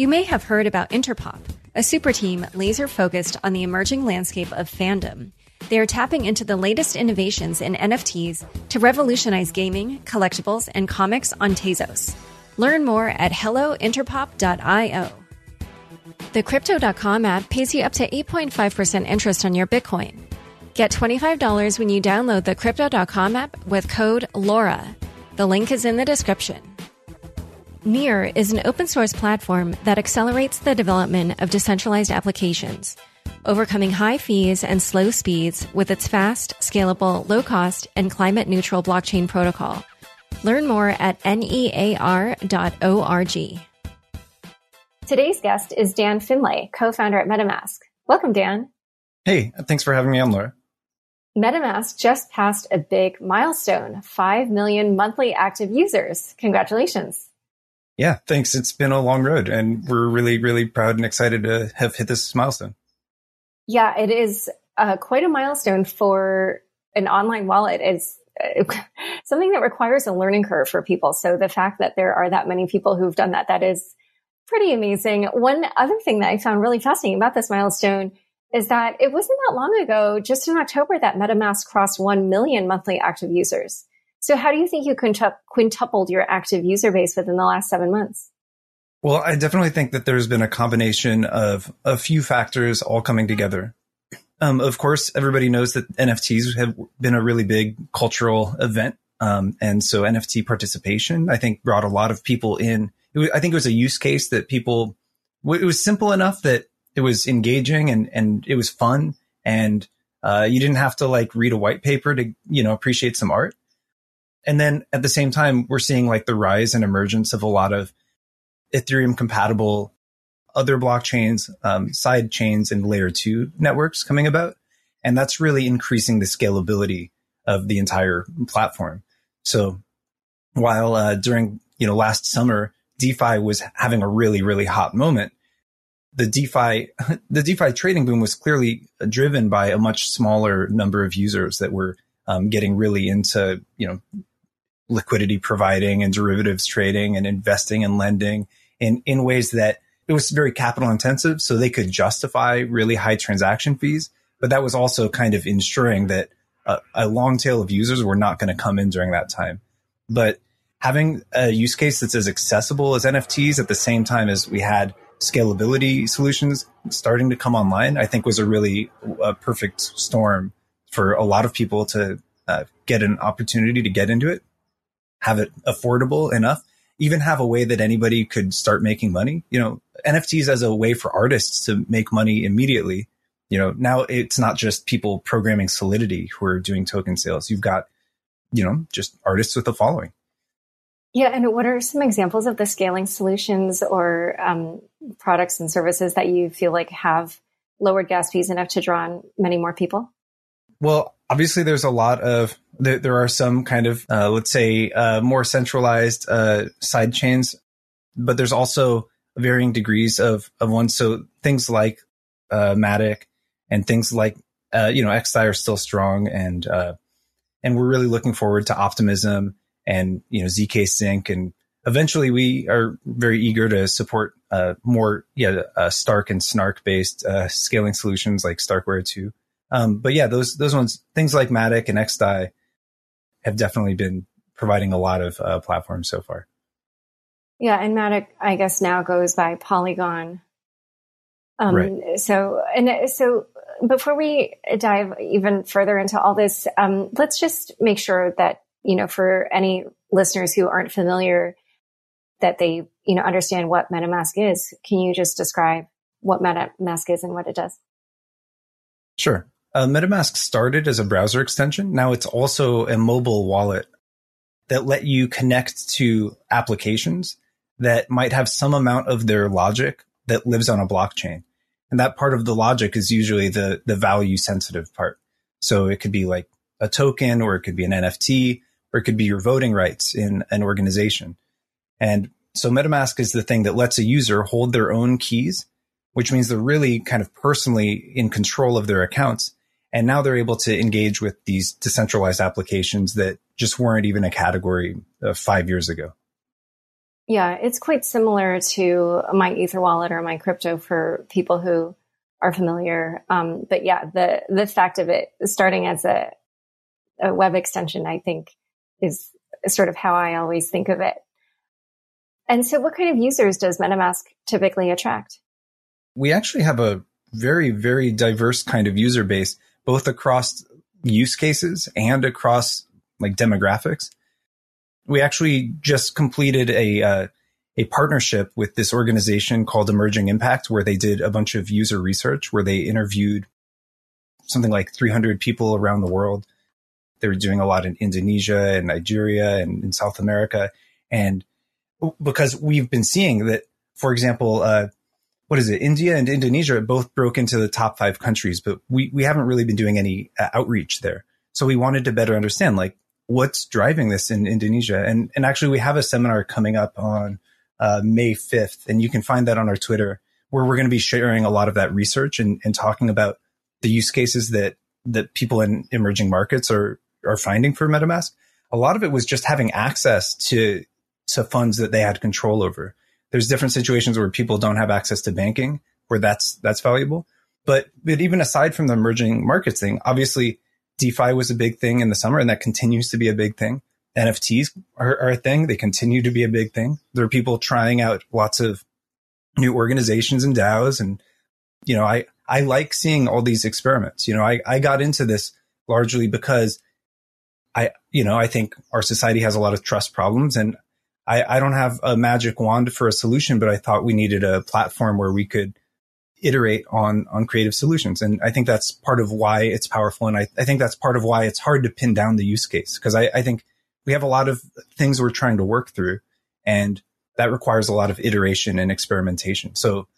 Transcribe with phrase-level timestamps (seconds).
[0.00, 1.40] You may have heard about Interpop,
[1.74, 5.32] a super team laser focused on the emerging landscape of fandom.
[5.68, 11.34] They are tapping into the latest innovations in NFTs to revolutionize gaming, collectibles, and comics
[11.38, 12.16] on Tezos.
[12.56, 15.12] Learn more at hellointerpop.io.
[16.32, 20.18] The Crypto.com app pays you up to 8.5% interest on your Bitcoin.
[20.72, 24.96] Get $25 when you download the Crypto.com app with code LAURA.
[25.36, 26.62] The link is in the description.
[27.84, 32.94] Near is an open source platform that accelerates the development of decentralized applications,
[33.46, 38.82] overcoming high fees and slow speeds with its fast, scalable, low cost, and climate neutral
[38.82, 39.82] blockchain protocol.
[40.44, 42.38] Learn more at near.org.
[45.06, 47.78] Today's guest is Dan Finlay, co founder at MetaMask.
[48.06, 48.68] Welcome, Dan.
[49.24, 50.52] Hey, thanks for having me on, Laura.
[51.38, 56.34] MetaMask just passed a big milestone 5 million monthly active users.
[56.36, 57.29] Congratulations.
[58.00, 58.54] Yeah, thanks.
[58.54, 62.08] It's been a long road, and we're really, really proud and excited to have hit
[62.08, 62.74] this milestone.
[63.66, 64.48] Yeah, it is
[64.78, 66.60] uh, quite a milestone for
[66.94, 67.82] an online wallet.
[67.82, 68.18] It's
[69.26, 71.12] something that requires a learning curve for people.
[71.12, 73.94] So the fact that there are that many people who've done that, that is
[74.46, 75.24] pretty amazing.
[75.34, 78.12] One other thing that I found really fascinating about this milestone
[78.54, 82.66] is that it wasn't that long ago, just in October, that MetaMask crossed 1 million
[82.66, 83.84] monthly active users.
[84.20, 87.90] So how do you think you quintupled your active user base within the last seven
[87.90, 88.30] months?
[89.02, 93.26] Well, I definitely think that there's been a combination of a few factors all coming
[93.26, 93.74] together.
[94.42, 98.96] Um, of course, everybody knows that NFTs have been a really big cultural event.
[99.20, 102.92] Um, and so NFT participation, I think, brought a lot of people in.
[103.14, 104.96] Was, I think it was a use case that people,
[105.44, 109.14] it was simple enough that it was engaging and, and it was fun.
[109.44, 109.86] And,
[110.22, 113.30] uh, you didn't have to like read a white paper to, you know, appreciate some
[113.30, 113.54] art.
[114.46, 117.48] And then at the same time, we're seeing like the rise and emergence of a
[117.48, 117.92] lot of
[118.74, 119.94] Ethereum compatible
[120.54, 124.56] other blockchains, um, side chains and layer two networks coming about.
[125.04, 127.10] And that's really increasing the scalability
[127.46, 129.02] of the entire platform.
[129.44, 129.80] So
[130.54, 135.32] while, uh, during, you know, last summer, DeFi was having a really, really hot moment.
[136.14, 136.88] The DeFi,
[137.30, 141.72] the DeFi trading boom was clearly driven by a much smaller number of users that
[141.72, 141.96] were
[142.26, 144.00] um, getting really into, you know,
[144.90, 148.46] liquidity providing and derivatives trading and investing and lending
[148.78, 149.78] in, in ways that
[150.08, 151.40] it was very capital intensive.
[151.40, 154.10] So they could justify really high transaction fees.
[154.40, 156.30] But that was also kind of ensuring that
[156.66, 159.60] a, a long tail of users were not going to come in during that time.
[160.08, 160.40] But
[160.78, 164.60] having a use case that's as accessible as NFTs at the same time as we
[164.60, 168.90] had scalability solutions starting to come online, I think was a really
[169.22, 170.52] a perfect storm
[170.90, 172.18] for a lot of people to
[172.48, 174.42] uh, get an opportunity to get into it
[175.20, 176.62] have it affordable enough,
[176.98, 179.44] even have a way that anybody could start making money.
[179.50, 183.08] You know, NFTs as a way for artists to make money immediately.
[183.48, 187.50] You know, now it's not just people programming Solidity who are doing token sales.
[187.50, 187.86] You've got,
[188.52, 190.12] you know, just artists with a following.
[191.12, 191.28] Yeah.
[191.28, 194.80] And what are some examples of the scaling solutions or um,
[195.18, 197.40] products and services that you feel like have
[197.80, 200.12] lowered gas fees enough to draw on many more people?
[200.80, 204.90] Well, obviously there's a lot of there, there are some kind of uh, let's say
[204.90, 207.54] uh, more centralized uh, side chains
[208.16, 212.00] but there's also varying degrees of of ones so things like
[212.50, 213.22] uh, matic
[213.70, 214.36] and things like
[214.74, 216.94] uh, you know xdai are still strong and uh,
[217.62, 219.54] and we're really looking forward to optimism
[219.86, 221.28] and you know zk sync.
[221.30, 221.52] And
[221.86, 227.48] eventually we are very eager to support uh, more yeah stark and snark based uh,
[227.48, 229.32] scaling solutions like starkware 2
[229.70, 232.50] um, but yeah, those those ones, things like Matic and XDAI,
[233.42, 236.46] have definitely been providing a lot of uh, platforms so far.
[237.58, 240.40] Yeah, and Matic, I guess now goes by Polygon
[241.58, 242.18] Um, right.
[242.18, 243.46] So, and so
[243.86, 248.96] before we dive even further into all this, um, let's just make sure that, you
[248.96, 251.54] know, for any listeners who aren't familiar,
[252.40, 254.72] that they, you know, understand what MetaMask is.
[254.84, 255.84] Can you just describe
[256.20, 257.78] what MetaMask is and what it does?
[259.18, 259.46] Sure.
[259.72, 261.92] Uh, MetaMask started as a browser extension.
[261.92, 263.86] Now it's also a mobile wallet
[264.68, 267.36] that let you connect to applications
[267.78, 271.44] that might have some amount of their logic that lives on a blockchain.
[271.90, 275.18] And that part of the logic is usually the, the value sensitive part.
[275.60, 276.48] So it could be like
[276.80, 278.62] a token or it could be an NFT
[278.92, 281.36] or it could be your voting rights in an organization.
[282.00, 285.66] And so MetaMask is the thing that lets a user hold their own keys,
[286.12, 289.54] which means they're really kind of personally in control of their accounts.
[289.92, 294.30] And now they're able to engage with these decentralized applications that just weren't even a
[294.30, 296.12] category uh, five years ago.
[297.26, 301.94] Yeah, it's quite similar to MyEtherWallet or MyCrypto for people who
[302.42, 303.24] are familiar.
[303.28, 306.32] Um, but yeah, the the fact of it starting as a,
[307.22, 308.50] a web extension, I think,
[309.00, 309.30] is
[309.66, 311.14] sort of how I always think of it.
[312.48, 315.38] And so, what kind of users does MetaMask typically attract?
[316.16, 317.02] We actually have a
[317.32, 320.64] very, very diverse kind of user base, both across
[321.02, 322.84] use cases and across
[323.18, 324.10] like demographics
[325.10, 327.26] we actually just completed a uh,
[327.76, 332.00] a partnership with this organization called Emerging Impact, where they did a bunch of user
[332.00, 333.46] research, where they interviewed
[334.44, 336.46] something like 300 people around the world.
[337.20, 340.70] They were doing a lot in Indonesia and Nigeria and in South America,
[341.10, 341.44] and
[342.22, 344.88] because we've been seeing that, for example, uh,
[345.50, 345.82] what is it?
[345.82, 349.64] India and Indonesia both broke into the top five countries, but we we haven't really
[349.64, 351.24] been doing any uh, outreach there.
[351.54, 355.04] So we wanted to better understand, like, what's driving this in Indonesia.
[355.04, 357.40] And, and actually we have a seminar coming up on
[357.80, 360.20] uh, May 5th, and you can find that on our Twitter
[360.50, 363.38] where we're going to be sharing a lot of that research and, and talking about
[363.82, 368.30] the use cases that, that people in emerging markets are, are finding for MetaMask.
[368.70, 370.84] A lot of it was just having access to,
[371.26, 372.94] to funds that they had control over.
[373.30, 377.26] There's different situations where people don't have access to banking where that's, that's valuable.
[377.64, 380.58] But, but even aside from the emerging markets thing, obviously
[381.00, 383.56] DeFi was a big thing in the summer, and that continues to be a big
[383.56, 383.82] thing.
[384.16, 386.98] NFTs are, are, a thing; they continue to be a big thing.
[387.14, 388.84] There are people trying out lots of
[389.56, 391.22] new organizations and DAOs, and
[391.84, 394.28] you know, I I like seeing all these experiments.
[394.28, 395.52] You know, I I got into this
[395.88, 396.80] largely because
[397.74, 400.76] I you know I think our society has a lot of trust problems, and
[401.26, 404.44] I I don't have a magic wand for a solution, but I thought we needed
[404.44, 405.74] a platform where we could
[406.42, 408.22] iterate on on creative solutions.
[408.22, 410.28] And I think that's part of why it's powerful.
[410.28, 412.66] And I, I think that's part of why it's hard to pin down the use
[412.66, 413.64] case because I, I think
[414.06, 414.62] we have a lot of
[414.96, 416.20] things we're trying to work through,
[416.64, 417.00] and
[417.36, 419.74] that requires a lot of iteration and experimentation.
[419.74, 420.08] So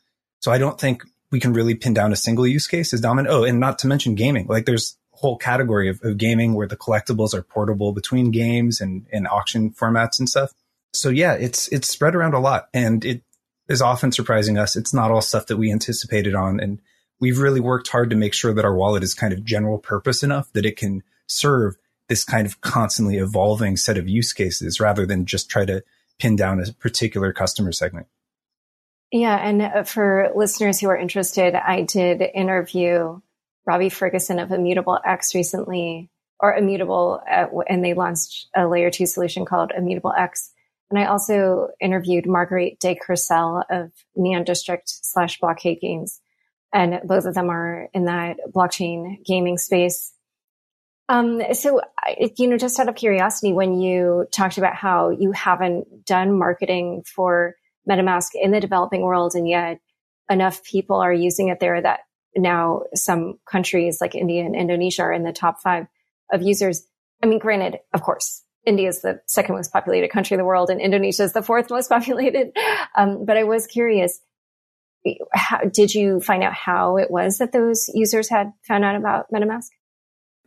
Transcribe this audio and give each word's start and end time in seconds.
so 0.40 0.50
I 0.50 0.58
don't 0.58 0.78
think 0.78 1.04
we 1.30 1.40
can 1.40 1.52
really 1.52 1.74
pin 1.74 1.94
down 1.94 2.12
a 2.12 2.16
single 2.16 2.46
use 2.46 2.66
case 2.66 2.92
as 2.92 3.00
dominant. 3.00 3.34
Oh, 3.34 3.44
and 3.44 3.58
not 3.58 3.78
to 3.80 3.86
mention 3.86 4.14
gaming. 4.14 4.46
Like 4.46 4.66
there's 4.66 4.96
a 5.14 5.16
whole 5.16 5.38
category 5.38 5.88
of, 5.88 6.00
of 6.02 6.18
gaming 6.18 6.54
where 6.54 6.68
the 6.68 6.76
collectibles 6.76 7.32
are 7.32 7.42
portable 7.42 7.92
between 7.92 8.30
games 8.30 8.80
and, 8.80 9.06
and 9.12 9.26
auction 9.26 9.70
formats 9.70 10.18
and 10.18 10.28
stuff. 10.28 10.52
So 10.92 11.08
yeah, 11.08 11.34
it's 11.34 11.68
it's 11.68 11.88
spread 11.88 12.14
around 12.14 12.34
a 12.34 12.40
lot 12.40 12.68
and 12.74 13.04
it 13.04 13.22
is 13.68 13.82
often 13.82 14.12
surprising 14.12 14.58
us. 14.58 14.76
It's 14.76 14.92
not 14.92 15.10
all 15.10 15.22
stuff 15.22 15.46
that 15.46 15.56
we 15.56 15.72
anticipated 15.72 16.34
on. 16.34 16.60
And 16.60 16.80
we've 17.20 17.38
really 17.38 17.60
worked 17.60 17.88
hard 17.88 18.10
to 18.10 18.16
make 18.16 18.34
sure 18.34 18.52
that 18.52 18.64
our 18.64 18.74
wallet 18.74 19.02
is 19.02 19.14
kind 19.14 19.32
of 19.32 19.44
general 19.44 19.78
purpose 19.78 20.22
enough 20.22 20.52
that 20.52 20.66
it 20.66 20.76
can 20.76 21.02
serve 21.26 21.76
this 22.08 22.24
kind 22.24 22.46
of 22.46 22.60
constantly 22.60 23.16
evolving 23.16 23.76
set 23.76 23.96
of 23.96 24.08
use 24.08 24.32
cases 24.32 24.80
rather 24.80 25.06
than 25.06 25.24
just 25.24 25.48
try 25.48 25.64
to 25.64 25.82
pin 26.18 26.36
down 26.36 26.60
a 26.60 26.72
particular 26.74 27.32
customer 27.32 27.72
segment. 27.72 28.06
Yeah. 29.10 29.36
And 29.36 29.62
uh, 29.62 29.82
for 29.84 30.30
listeners 30.34 30.80
who 30.80 30.88
are 30.88 30.96
interested, 30.96 31.54
I 31.54 31.82
did 31.82 32.22
interview 32.22 33.20
Robbie 33.66 33.90
Ferguson 33.90 34.38
of 34.38 34.50
Immutable 34.50 34.98
X 35.04 35.34
recently, 35.34 36.10
or 36.40 36.54
Immutable, 36.54 37.22
uh, 37.30 37.46
and 37.68 37.84
they 37.84 37.94
launched 37.94 38.48
a 38.56 38.66
layer 38.66 38.90
two 38.90 39.06
solution 39.06 39.44
called 39.44 39.72
Immutable 39.76 40.12
X. 40.16 40.50
And 40.92 40.98
I 40.98 41.06
also 41.06 41.68
interviewed 41.80 42.26
Marguerite 42.26 42.78
de 42.78 42.94
Courcelles 42.94 43.64
of 43.70 43.92
Neon 44.14 44.44
District 44.44 44.84
slash 44.86 45.40
Blockade 45.40 45.80
Games. 45.80 46.20
And 46.70 47.00
both 47.04 47.24
of 47.24 47.32
them 47.32 47.48
are 47.48 47.88
in 47.94 48.04
that 48.04 48.36
blockchain 48.54 49.24
gaming 49.24 49.56
space. 49.56 50.12
Um, 51.08 51.40
so, 51.54 51.80
you 52.36 52.46
know, 52.46 52.58
just 52.58 52.78
out 52.78 52.90
of 52.90 52.94
curiosity, 52.94 53.54
when 53.54 53.80
you 53.80 54.26
talked 54.32 54.58
about 54.58 54.74
how 54.74 55.08
you 55.08 55.32
haven't 55.32 56.04
done 56.04 56.38
marketing 56.38 57.04
for 57.06 57.56
MetaMask 57.88 58.32
in 58.34 58.50
the 58.50 58.60
developing 58.60 59.00
world, 59.00 59.34
and 59.34 59.48
yet 59.48 59.80
enough 60.28 60.62
people 60.62 60.96
are 60.96 61.12
using 61.12 61.48
it 61.48 61.58
there 61.58 61.80
that 61.80 62.00
now 62.36 62.82
some 62.94 63.38
countries 63.50 63.96
like 63.98 64.14
India 64.14 64.44
and 64.44 64.54
Indonesia 64.54 65.04
are 65.04 65.12
in 65.12 65.22
the 65.22 65.32
top 65.32 65.62
five 65.62 65.86
of 66.30 66.42
users. 66.42 66.86
I 67.22 67.26
mean, 67.28 67.38
granted, 67.38 67.78
of 67.94 68.02
course, 68.02 68.42
India 68.64 68.88
is 68.88 69.02
the 69.02 69.20
second 69.26 69.54
most 69.54 69.72
populated 69.72 70.08
country 70.08 70.34
in 70.34 70.38
the 70.38 70.44
world 70.44 70.70
and 70.70 70.80
Indonesia 70.80 71.24
is 71.24 71.32
the 71.32 71.42
fourth 71.42 71.70
most 71.70 71.88
populated. 71.88 72.56
Um, 72.96 73.24
but 73.24 73.36
I 73.36 73.44
was 73.44 73.66
curious, 73.66 74.20
how, 75.32 75.58
did 75.58 75.94
you 75.94 76.20
find 76.20 76.42
out 76.42 76.54
how 76.54 76.96
it 76.96 77.10
was 77.10 77.38
that 77.38 77.52
those 77.52 77.90
users 77.92 78.28
had 78.28 78.52
found 78.66 78.84
out 78.84 78.96
about 78.96 79.30
MetaMask? 79.32 79.68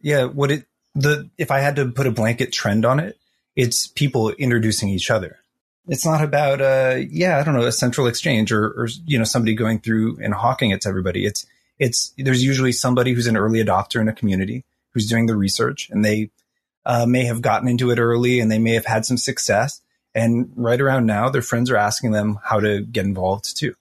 Yeah, 0.02 0.26
what 0.26 0.52
it, 0.52 0.66
the, 0.94 1.30
if 1.38 1.52
I 1.52 1.60
had 1.60 1.76
to 1.76 1.92
put 1.92 2.08
a 2.08 2.12
blanket 2.12 2.54
trend 2.54 2.86
on 2.86 3.00
it, 3.00 3.18
it's 3.56 3.88
people 3.88 4.32
introducing 4.32 4.90
each 4.90 5.12
other. 5.12 5.40
It's 5.88 6.06
not 6.06 6.24
about, 6.24 6.62
uh, 6.62 7.00
yeah, 7.10 7.38
I 7.38 7.44
don't 7.44 7.54
know, 7.54 7.66
a 7.66 7.72
central 7.72 8.08
exchange 8.08 8.52
or, 8.52 8.66
or, 8.66 8.88
you 9.06 9.18
know, 9.18 9.24
somebody 9.24 9.54
going 9.56 9.80
through 9.80 10.18
and 10.22 10.34
hawking 10.34 10.72
it 10.72 10.82
to 10.82 10.90
everybody. 10.90 11.26
It's, 11.26 11.46
it's, 11.78 12.14
there's 12.18 12.44
usually 12.44 12.72
somebody 12.72 13.14
who's 13.14 13.28
an 13.28 13.38
early 13.38 13.64
adopter 13.64 14.02
in 14.02 14.08
a 14.08 14.14
community 14.14 14.64
who's 14.92 15.08
doing 15.08 15.28
the 15.28 15.36
research 15.36 15.90
and 15.92 16.04
they, 16.04 16.32
uh, 16.86 17.06
may 17.06 17.26
have 17.26 17.42
gotten 17.42 17.68
into 17.68 17.92
it 17.92 18.00
early 18.00 18.40
and 18.40 18.52
they 18.52 18.60
may 18.60 18.74
have 18.74 18.86
had 18.86 19.06
some 19.06 19.18
success. 19.18 19.82
And 20.14 20.52
right 20.56 20.80
around 20.80 21.06
now, 21.06 21.30
their 21.30 21.42
friends 21.42 21.70
are 21.70 21.78
asking 21.78 22.12
them 22.12 22.40
how 22.44 22.60
to 22.60 22.82
get 22.82 23.06
involved 23.06 23.58
too. 23.58 23.76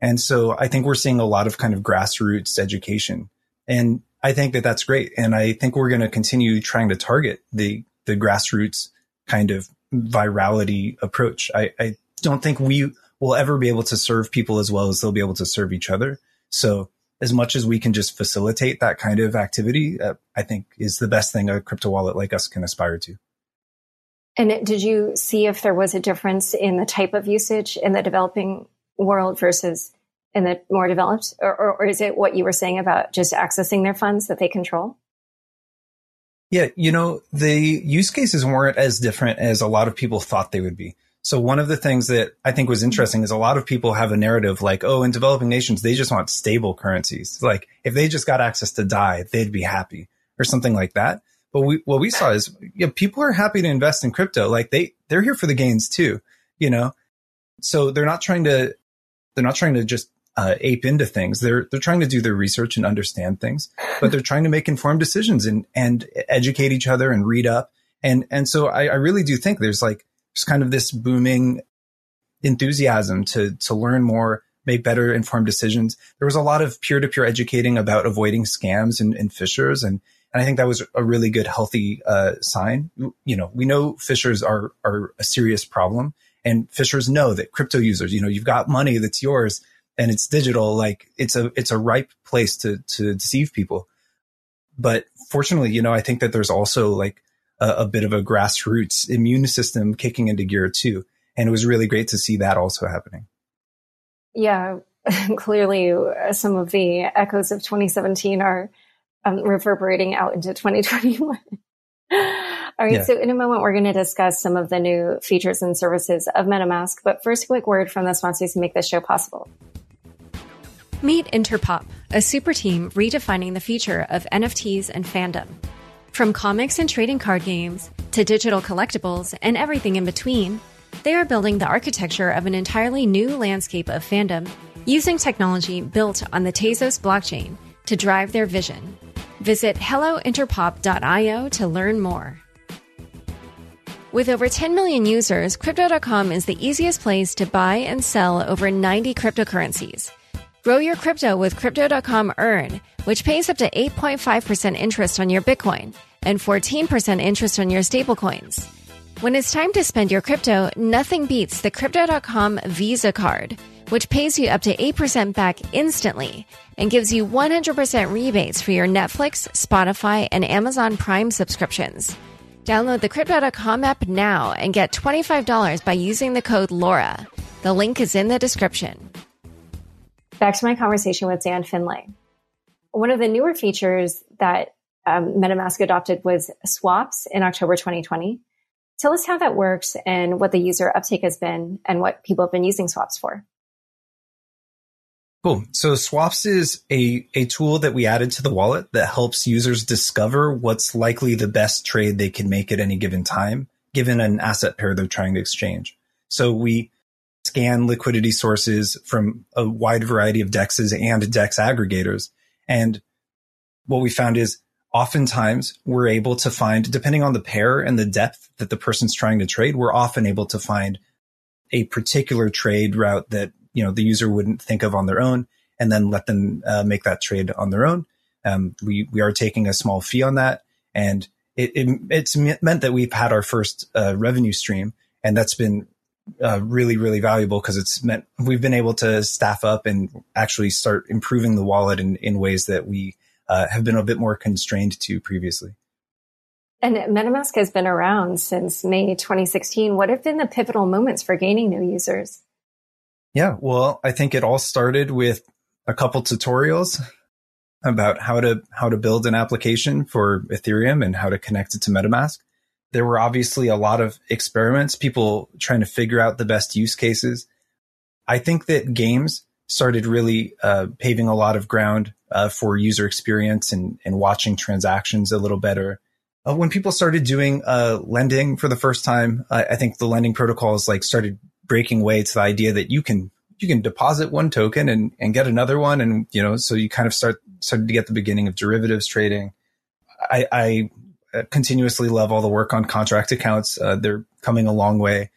And 0.00 0.20
so 0.20 0.56
I 0.58 0.68
think 0.68 0.86
we're 0.86 0.94
seeing 0.94 1.20
a 1.20 1.24
lot 1.24 1.46
of 1.46 1.58
kind 1.58 1.74
of 1.74 1.80
grassroots 1.80 2.58
education. 2.58 3.30
And 3.66 4.02
I 4.22 4.32
think 4.32 4.52
that 4.52 4.62
that's 4.62 4.84
great. 4.84 5.12
And 5.16 5.34
I 5.34 5.52
think 5.52 5.76
we're 5.76 5.88
going 5.88 6.00
to 6.00 6.08
continue 6.08 6.60
trying 6.60 6.88
to 6.90 6.96
target 6.96 7.40
the, 7.52 7.84
the 8.04 8.16
grassroots 8.16 8.90
kind 9.26 9.50
of 9.50 9.68
virality 9.92 10.96
approach. 11.02 11.50
I, 11.54 11.72
I 11.78 11.96
don't 12.22 12.42
think 12.42 12.60
we 12.60 12.92
will 13.20 13.34
ever 13.34 13.58
be 13.58 13.68
able 13.68 13.82
to 13.84 13.96
serve 13.96 14.30
people 14.30 14.58
as 14.58 14.70
well 14.70 14.88
as 14.88 15.00
they'll 15.00 15.12
be 15.12 15.20
able 15.20 15.34
to 15.34 15.46
serve 15.46 15.72
each 15.72 15.90
other. 15.90 16.18
So 16.50 16.90
as 17.20 17.32
much 17.32 17.56
as 17.56 17.66
we 17.66 17.78
can 17.78 17.92
just 17.92 18.16
facilitate 18.16 18.80
that 18.80 18.98
kind 18.98 19.20
of 19.20 19.34
activity, 19.34 20.00
uh, 20.00 20.14
I 20.36 20.42
think 20.42 20.66
is 20.78 20.98
the 20.98 21.08
best 21.08 21.32
thing 21.32 21.48
a 21.48 21.60
crypto 21.60 21.90
wallet 21.90 22.16
like 22.16 22.32
us 22.32 22.48
can 22.48 22.62
aspire 22.62 22.98
to. 22.98 23.16
And 24.36 24.66
did 24.66 24.82
you 24.82 25.16
see 25.16 25.46
if 25.46 25.62
there 25.62 25.74
was 25.74 25.94
a 25.94 26.00
difference 26.00 26.52
in 26.52 26.76
the 26.76 26.84
type 26.84 27.14
of 27.14 27.26
usage 27.26 27.78
in 27.78 27.92
the 27.92 28.02
developing 28.02 28.66
world 28.98 29.38
versus 29.38 29.92
in 30.34 30.44
the 30.44 30.60
more 30.70 30.88
developed? 30.88 31.32
Or, 31.38 31.56
or, 31.56 31.76
or 31.76 31.86
is 31.86 32.02
it 32.02 32.16
what 32.16 32.36
you 32.36 32.44
were 32.44 32.52
saying 32.52 32.78
about 32.78 33.12
just 33.12 33.32
accessing 33.32 33.82
their 33.82 33.94
funds 33.94 34.26
that 34.26 34.38
they 34.38 34.48
control? 34.48 34.98
Yeah, 36.50 36.68
you 36.76 36.92
know, 36.92 37.22
the 37.32 37.58
use 37.58 38.10
cases 38.10 38.44
weren't 38.44 38.76
as 38.76 39.00
different 39.00 39.38
as 39.38 39.62
a 39.62 39.66
lot 39.66 39.88
of 39.88 39.96
people 39.96 40.20
thought 40.20 40.52
they 40.52 40.60
would 40.60 40.76
be. 40.76 40.94
So 41.26 41.40
one 41.40 41.58
of 41.58 41.66
the 41.66 41.76
things 41.76 42.06
that 42.06 42.34
I 42.44 42.52
think 42.52 42.68
was 42.68 42.84
interesting 42.84 43.24
is 43.24 43.32
a 43.32 43.36
lot 43.36 43.58
of 43.58 43.66
people 43.66 43.94
have 43.94 44.12
a 44.12 44.16
narrative 44.16 44.62
like, 44.62 44.84
oh, 44.84 45.02
in 45.02 45.10
developing 45.10 45.48
nations, 45.48 45.82
they 45.82 45.94
just 45.94 46.12
want 46.12 46.30
stable 46.30 46.72
currencies. 46.72 47.42
Like 47.42 47.66
if 47.82 47.94
they 47.94 48.06
just 48.06 48.28
got 48.28 48.40
access 48.40 48.70
to 48.74 48.84
DAI, 48.84 49.24
they'd 49.32 49.50
be 49.50 49.62
happy 49.62 50.08
or 50.38 50.44
something 50.44 50.72
like 50.72 50.92
that. 50.92 51.22
But 51.52 51.62
we, 51.62 51.82
what 51.84 51.98
we 51.98 52.10
saw 52.10 52.30
is 52.30 52.56
know, 52.76 52.92
people 52.92 53.24
are 53.24 53.32
happy 53.32 53.60
to 53.60 53.66
invest 53.66 54.04
in 54.04 54.12
crypto. 54.12 54.48
Like 54.48 54.70
they, 54.70 54.94
they're 55.08 55.20
here 55.20 55.34
for 55.34 55.48
the 55.48 55.54
gains 55.54 55.88
too, 55.88 56.20
you 56.60 56.70
know? 56.70 56.92
So 57.60 57.90
they're 57.90 58.06
not 58.06 58.20
trying 58.20 58.44
to, 58.44 58.76
they're 59.34 59.42
not 59.42 59.56
trying 59.56 59.74
to 59.74 59.84
just 59.84 60.08
uh, 60.36 60.54
ape 60.60 60.84
into 60.84 61.06
things. 61.06 61.40
They're, 61.40 61.66
they're 61.72 61.80
trying 61.80 62.00
to 62.00 62.06
do 62.06 62.20
their 62.20 62.36
research 62.36 62.76
and 62.76 62.86
understand 62.86 63.40
things, 63.40 63.68
but 64.00 64.12
they're 64.12 64.20
trying 64.20 64.44
to 64.44 64.48
make 64.48 64.68
informed 64.68 65.00
decisions 65.00 65.44
and, 65.44 65.66
and 65.74 66.08
educate 66.28 66.70
each 66.70 66.86
other 66.86 67.10
and 67.10 67.26
read 67.26 67.48
up. 67.48 67.72
And, 68.00 68.28
and 68.30 68.48
so 68.48 68.68
I, 68.68 68.82
I 68.84 68.94
really 68.94 69.24
do 69.24 69.36
think 69.36 69.58
there's 69.58 69.82
like, 69.82 70.06
there's 70.36 70.44
kind 70.44 70.62
of 70.62 70.70
this 70.70 70.92
booming 70.92 71.62
enthusiasm 72.42 73.24
to 73.24 73.56
to 73.56 73.74
learn 73.74 74.02
more, 74.02 74.42
make 74.66 74.84
better 74.84 75.12
informed 75.12 75.46
decisions. 75.46 75.96
There 76.18 76.26
was 76.26 76.34
a 76.34 76.42
lot 76.42 76.60
of 76.60 76.80
peer 76.82 77.00
to 77.00 77.08
peer 77.08 77.24
educating 77.24 77.78
about 77.78 78.04
avoiding 78.04 78.44
scams 78.44 79.00
and, 79.00 79.14
and 79.14 79.30
phishers, 79.30 79.82
and 79.82 80.02
and 80.34 80.42
I 80.42 80.44
think 80.44 80.58
that 80.58 80.66
was 80.68 80.82
a 80.94 81.02
really 81.02 81.30
good, 81.30 81.46
healthy 81.46 82.02
uh, 82.04 82.34
sign. 82.42 82.90
You 83.24 83.36
know, 83.36 83.50
we 83.54 83.64
know 83.64 83.94
phishers 83.94 84.46
are 84.46 84.72
are 84.84 85.14
a 85.18 85.24
serious 85.24 85.64
problem, 85.64 86.12
and 86.44 86.70
phishers 86.70 87.08
know 87.08 87.32
that 87.32 87.52
crypto 87.52 87.78
users, 87.78 88.12
you 88.12 88.20
know, 88.20 88.28
you've 88.28 88.44
got 88.44 88.68
money 88.68 88.98
that's 88.98 89.22
yours 89.22 89.62
and 89.98 90.10
it's 90.10 90.26
digital. 90.26 90.76
Like 90.76 91.10
it's 91.16 91.36
a 91.36 91.50
it's 91.56 91.70
a 91.70 91.78
ripe 91.78 92.10
place 92.26 92.58
to 92.58 92.78
to 92.88 93.14
deceive 93.14 93.52
people. 93.54 93.88
But 94.78 95.06
fortunately, 95.30 95.70
you 95.70 95.80
know, 95.80 95.94
I 95.94 96.02
think 96.02 96.20
that 96.20 96.32
there's 96.32 96.50
also 96.50 96.90
like 96.90 97.22
a, 97.60 97.70
a 97.78 97.86
bit 97.86 98.04
of 98.04 98.12
a 98.12 98.22
grassroots 98.22 99.08
immune 99.08 99.46
system 99.46 99.94
kicking 99.94 100.28
into 100.28 100.44
gear 100.44 100.68
too. 100.68 101.04
And 101.36 101.48
it 101.48 101.52
was 101.52 101.66
really 101.66 101.86
great 101.86 102.08
to 102.08 102.18
see 102.18 102.38
that 102.38 102.56
also 102.56 102.86
happening. 102.86 103.26
Yeah, 104.34 104.78
clearly 105.36 105.92
uh, 105.92 106.32
some 106.32 106.56
of 106.56 106.70
the 106.70 107.02
echoes 107.02 107.52
of 107.52 107.62
2017 107.62 108.40
are 108.42 108.70
um, 109.24 109.42
reverberating 109.42 110.14
out 110.14 110.34
into 110.34 110.54
2021. 110.54 111.38
All 112.78 112.84
right. 112.84 112.92
Yeah. 112.92 113.04
So 113.04 113.18
in 113.18 113.30
a 113.30 113.34
moment, 113.34 113.62
we're 113.62 113.72
going 113.72 113.84
to 113.84 113.92
discuss 113.92 114.40
some 114.40 114.56
of 114.56 114.68
the 114.68 114.78
new 114.78 115.18
features 115.22 115.62
and 115.62 115.76
services 115.76 116.28
of 116.34 116.46
MetaMask. 116.46 116.96
But 117.02 117.22
first, 117.22 117.44
a 117.44 117.46
quick 117.46 117.66
word 117.66 117.90
from 117.90 118.04
the 118.04 118.12
sponsors 118.12 118.54
who 118.54 118.60
make 118.60 118.74
this 118.74 118.86
show 118.86 119.00
possible. 119.00 119.48
Meet 121.02 121.26
Interpop, 121.26 121.86
a 122.10 122.20
super 122.20 122.52
team 122.52 122.90
redefining 122.90 123.54
the 123.54 123.60
future 123.60 124.06
of 124.08 124.26
NFTs 124.30 124.90
and 124.92 125.04
fandom. 125.04 125.48
From 126.16 126.32
comics 126.32 126.78
and 126.78 126.88
trading 126.88 127.18
card 127.18 127.44
games 127.44 127.90
to 128.12 128.24
digital 128.24 128.62
collectibles 128.62 129.36
and 129.42 129.54
everything 129.54 129.96
in 129.96 130.06
between, 130.06 130.62
they 131.02 131.12
are 131.12 131.26
building 131.26 131.58
the 131.58 131.66
architecture 131.66 132.30
of 132.30 132.46
an 132.46 132.54
entirely 132.54 133.04
new 133.04 133.36
landscape 133.36 133.90
of 133.90 134.02
fandom 134.02 134.48
using 134.86 135.18
technology 135.18 135.82
built 135.82 136.22
on 136.32 136.42
the 136.42 136.54
Tezos 136.54 136.98
blockchain 136.98 137.58
to 137.84 137.96
drive 137.96 138.32
their 138.32 138.46
vision. 138.46 138.96
Visit 139.40 139.76
hellointerpop.io 139.76 141.50
to 141.50 141.66
learn 141.66 142.00
more. 142.00 142.40
With 144.10 144.30
over 144.30 144.48
10 144.48 144.74
million 144.74 145.04
users, 145.04 145.54
Crypto.com 145.54 146.32
is 146.32 146.46
the 146.46 146.66
easiest 146.66 147.02
place 147.02 147.34
to 147.34 147.44
buy 147.44 147.76
and 147.76 148.02
sell 148.02 148.40
over 148.40 148.70
90 148.70 149.12
cryptocurrencies. 149.12 150.10
Grow 150.62 150.78
your 150.78 150.96
crypto 150.96 151.36
with 151.36 151.56
Crypto.com 151.56 152.32
Earn, 152.38 152.80
which 153.04 153.22
pays 153.22 153.50
up 153.50 153.58
to 153.58 153.70
8.5% 153.70 154.74
interest 154.74 155.20
on 155.20 155.28
your 155.28 155.42
Bitcoin 155.42 155.94
and 156.22 156.38
14% 156.38 157.20
interest 157.20 157.58
on 157.58 157.70
your 157.70 157.82
stablecoins. 157.82 158.66
When 159.22 159.34
it's 159.34 159.50
time 159.50 159.72
to 159.72 159.82
spend 159.82 160.10
your 160.10 160.20
crypto, 160.20 160.68
nothing 160.76 161.24
beats 161.24 161.62
the 161.62 161.70
Crypto.com 161.70 162.60
Visa 162.66 163.12
card, 163.12 163.58
which 163.88 164.10
pays 164.10 164.38
you 164.38 164.48
up 164.48 164.60
to 164.62 164.76
8% 164.76 165.32
back 165.32 165.58
instantly 165.72 166.46
and 166.76 166.90
gives 166.90 167.12
you 167.12 167.26
100% 167.26 168.12
rebates 168.12 168.60
for 168.60 168.72
your 168.72 168.86
Netflix, 168.86 169.48
Spotify, 169.52 170.28
and 170.30 170.44
Amazon 170.44 170.98
Prime 170.98 171.30
subscriptions. 171.30 172.14
Download 172.64 173.00
the 173.00 173.08
Crypto.com 173.08 173.84
app 173.84 174.06
now 174.06 174.52
and 174.52 174.74
get 174.74 174.92
$25 174.92 175.82
by 175.82 175.92
using 175.92 176.34
the 176.34 176.42
code 176.42 176.70
LAURA. 176.70 177.26
The 177.62 177.72
link 177.72 178.00
is 178.00 178.14
in 178.14 178.28
the 178.28 178.38
description. 178.38 179.10
Back 180.38 180.58
to 180.58 180.66
my 180.66 180.74
conversation 180.74 181.28
with 181.28 181.42
Dan 181.42 181.64
Finlay. 181.64 182.06
One 182.90 183.10
of 183.10 183.18
the 183.18 183.28
newer 183.28 183.54
features 183.54 184.22
that 184.40 184.74
um, 185.06 185.34
MetaMask 185.34 185.80
adopted 185.80 186.22
was 186.24 186.50
swaps 186.64 187.26
in 187.30 187.42
October 187.42 187.76
2020. 187.76 188.40
Tell 188.98 189.12
us 189.12 189.26
how 189.26 189.38
that 189.38 189.54
works 189.54 189.96
and 190.06 190.40
what 190.40 190.52
the 190.52 190.58
user 190.58 190.90
uptake 190.94 191.22
has 191.22 191.36
been 191.36 191.78
and 191.84 192.00
what 192.00 192.24
people 192.24 192.44
have 192.44 192.52
been 192.52 192.64
using 192.64 192.88
swaps 192.88 193.18
for. 193.18 193.44
Cool. 195.44 195.64
So 195.72 195.94
swaps 195.94 196.44
is 196.44 196.82
a, 196.90 197.26
a 197.34 197.44
tool 197.44 197.78
that 197.78 197.94
we 197.94 198.06
added 198.06 198.32
to 198.32 198.42
the 198.42 198.52
wallet 198.52 198.90
that 198.92 199.14
helps 199.14 199.46
users 199.46 199.84
discover 199.84 200.52
what's 200.52 200.94
likely 200.94 201.36
the 201.36 201.46
best 201.46 201.86
trade 201.86 202.18
they 202.18 202.30
can 202.30 202.48
make 202.48 202.72
at 202.72 202.80
any 202.80 202.96
given 202.96 203.22
time, 203.22 203.68
given 203.94 204.20
an 204.20 204.40
asset 204.40 204.76
pair 204.76 204.94
they're 204.94 205.06
trying 205.06 205.34
to 205.34 205.40
exchange. 205.40 205.96
So 206.28 206.52
we 206.52 206.90
scan 207.44 207.86
liquidity 207.86 208.32
sources 208.32 208.98
from 209.04 209.44
a 209.54 209.68
wide 209.68 210.02
variety 210.02 210.40
of 210.40 210.50
dexes 210.50 210.92
and 210.92 211.30
dex 211.30 211.60
aggregators. 211.60 212.30
And 212.66 213.00
what 213.86 214.00
we 214.00 214.10
found 214.10 214.36
is 214.36 214.58
oftentimes 214.96 215.78
we're 215.84 216.08
able 216.08 216.36
to 216.36 216.50
find, 216.50 216.90
depending 216.90 217.22
on 217.22 217.34
the 217.34 217.40
pair 217.40 217.80
and 217.80 217.98
the 217.98 218.06
depth 218.06 218.48
that 218.56 218.70
the 218.70 218.78
person's 218.78 219.14
trying 219.14 219.38
to 219.40 219.46
trade, 219.46 219.76
we're 219.76 219.92
often 219.92 220.24
able 220.24 220.46
to 220.46 220.58
find 220.58 220.98
a 221.70 221.84
particular 221.84 222.48
trade 222.48 222.96
route 222.96 223.28
that, 223.28 223.52
you 223.74 223.84
know, 223.84 223.90
the 223.90 224.02
user 224.02 224.30
wouldn't 224.30 224.62
think 224.62 224.82
of 224.82 224.94
on 224.94 225.04
their 225.04 225.20
own 225.20 225.46
and 225.78 225.92
then 225.92 226.08
let 226.08 226.24
them 226.24 226.62
uh, 226.66 226.82
make 226.82 227.02
that 227.02 227.20
trade 227.20 227.50
on 227.50 227.68
their 227.68 227.84
own. 227.84 228.06
Um, 228.42 228.74
we, 228.82 229.06
we 229.12 229.20
are 229.20 229.32
taking 229.32 229.68
a 229.68 229.74
small 229.74 230.00
fee 230.00 230.22
on 230.22 230.36
that 230.36 230.62
and 230.94 231.28
it, 231.56 231.72
it 231.74 232.00
it's 232.08 232.34
meant 232.34 232.80
that 232.80 232.94
we've 232.94 233.12
had 233.12 233.32
our 233.32 233.42
first 233.42 233.90
uh, 233.94 234.16
revenue 234.16 234.52
stream 234.52 234.94
and 235.22 235.36
that's 235.36 235.54
been 235.54 235.88
uh, 236.42 236.60
really, 236.62 236.96
really 236.96 237.20
valuable 237.20 237.60
because 237.60 237.76
it's 237.76 238.02
meant 238.02 238.24
we've 238.38 238.62
been 238.62 238.72
able 238.72 238.94
to 238.94 239.22
staff 239.22 239.62
up 239.62 239.84
and 239.84 240.24
actually 240.34 240.70
start 240.70 241.04
improving 241.10 241.54
the 241.54 241.64
wallet 241.64 242.00
in, 242.00 242.16
in 242.16 242.38
ways 242.38 242.64
that 242.64 242.86
we 242.86 243.14
uh, 243.48 243.66
have 243.70 243.84
been 243.84 243.96
a 243.96 244.04
bit 244.04 244.18
more 244.18 244.36
constrained 244.36 244.98
to 245.00 245.20
previously. 245.20 245.74
And 246.82 246.96
MetaMask 246.96 247.54
has 247.56 247.70
been 247.70 247.86
around 247.86 248.40
since 248.40 248.84
May 248.84 249.14
2016. 249.14 249.96
What 249.96 250.10
have 250.10 250.22
been 250.22 250.36
the 250.36 250.46
pivotal 250.46 250.86
moments 250.86 251.22
for 251.22 251.36
gaining 251.36 251.70
new 251.70 251.82
users? 251.82 252.42
Yeah, 253.32 253.56
well, 253.60 254.00
I 254.04 254.12
think 254.12 254.34
it 254.34 254.44
all 254.44 254.58
started 254.58 255.10
with 255.10 255.42
a 255.86 255.94
couple 255.94 256.22
tutorials 256.22 257.00
about 257.84 258.20
how 258.20 258.40
to 258.40 258.62
how 258.70 258.88
to 258.88 258.96
build 258.96 259.26
an 259.26 259.34
application 259.34 260.04
for 260.04 260.44
Ethereum 260.50 261.04
and 261.04 261.16
how 261.16 261.28
to 261.28 261.38
connect 261.38 261.74
it 261.74 261.82
to 261.82 261.90
MetaMask. 261.90 262.38
There 262.92 263.04
were 263.04 263.18
obviously 263.18 263.68
a 263.68 263.76
lot 263.76 264.00
of 264.00 264.18
experiments, 264.30 264.94
people 264.94 265.50
trying 265.58 265.80
to 265.80 265.86
figure 265.86 266.20
out 266.20 266.38
the 266.38 266.44
best 266.44 266.76
use 266.76 266.94
cases. 266.94 267.46
I 268.28 268.38
think 268.38 268.66
that 268.66 268.94
games 268.94 269.44
started 269.68 270.06
really 270.06 270.54
uh, 270.62 270.86
paving 270.98 271.28
a 271.28 271.34
lot 271.34 271.56
of 271.56 271.68
ground 271.68 272.14
uh, 272.30 272.48
for 272.48 272.76
user 272.76 273.06
experience 273.06 273.72
and, 273.72 273.98
and 274.04 274.18
watching 274.18 274.56
transactions 274.56 275.32
a 275.32 275.38
little 275.38 275.60
better. 275.60 276.00
Uh, 276.46 276.54
when 276.54 276.70
people 276.70 276.92
started 276.92 277.24
doing 277.24 277.62
uh, 277.66 277.98
lending 278.04 278.56
for 278.56 278.68
the 278.68 278.76
first 278.76 279.04
time, 279.04 279.44
I 279.50 279.76
think 279.76 279.98
the 279.98 280.06
lending 280.06 280.32
protocols 280.32 280.86
like 280.86 281.02
started 281.02 281.38
breaking 281.64 282.02
away 282.02 282.22
to 282.22 282.34
the 282.34 282.40
idea 282.40 282.72
that 282.72 282.90
you 282.90 283.02
can 283.02 283.30
you 283.58 283.68
can 283.68 283.80
deposit 283.80 284.30
one 284.30 284.50
token 284.50 284.88
and, 284.88 285.12
and 285.18 285.32
get 285.32 285.46
another 285.46 285.78
one, 285.78 286.00
and 286.00 286.26
you 286.30 286.42
know, 286.42 286.56
so 286.56 286.74
you 286.74 286.88
kind 286.88 287.06
of 287.06 287.14
start 287.14 287.42
started 287.60 287.88
to 287.88 287.94
get 287.94 288.06
the 288.06 288.12
beginning 288.12 288.48
of 288.48 288.54
derivatives 288.54 289.06
trading. 289.06 289.52
I, 290.30 290.46
I 290.52 290.90
uh, 291.34 291.42
continuously 291.50 292.08
love 292.08 292.32
all 292.32 292.42
the 292.42 292.48
work 292.48 292.72
on 292.72 292.84
contract 292.84 293.32
accounts. 293.32 293.80
Uh, 293.80 293.96
they're 293.96 294.24
coming 294.42 294.66
a 294.66 294.72
long 294.72 294.98
way. 294.98 295.30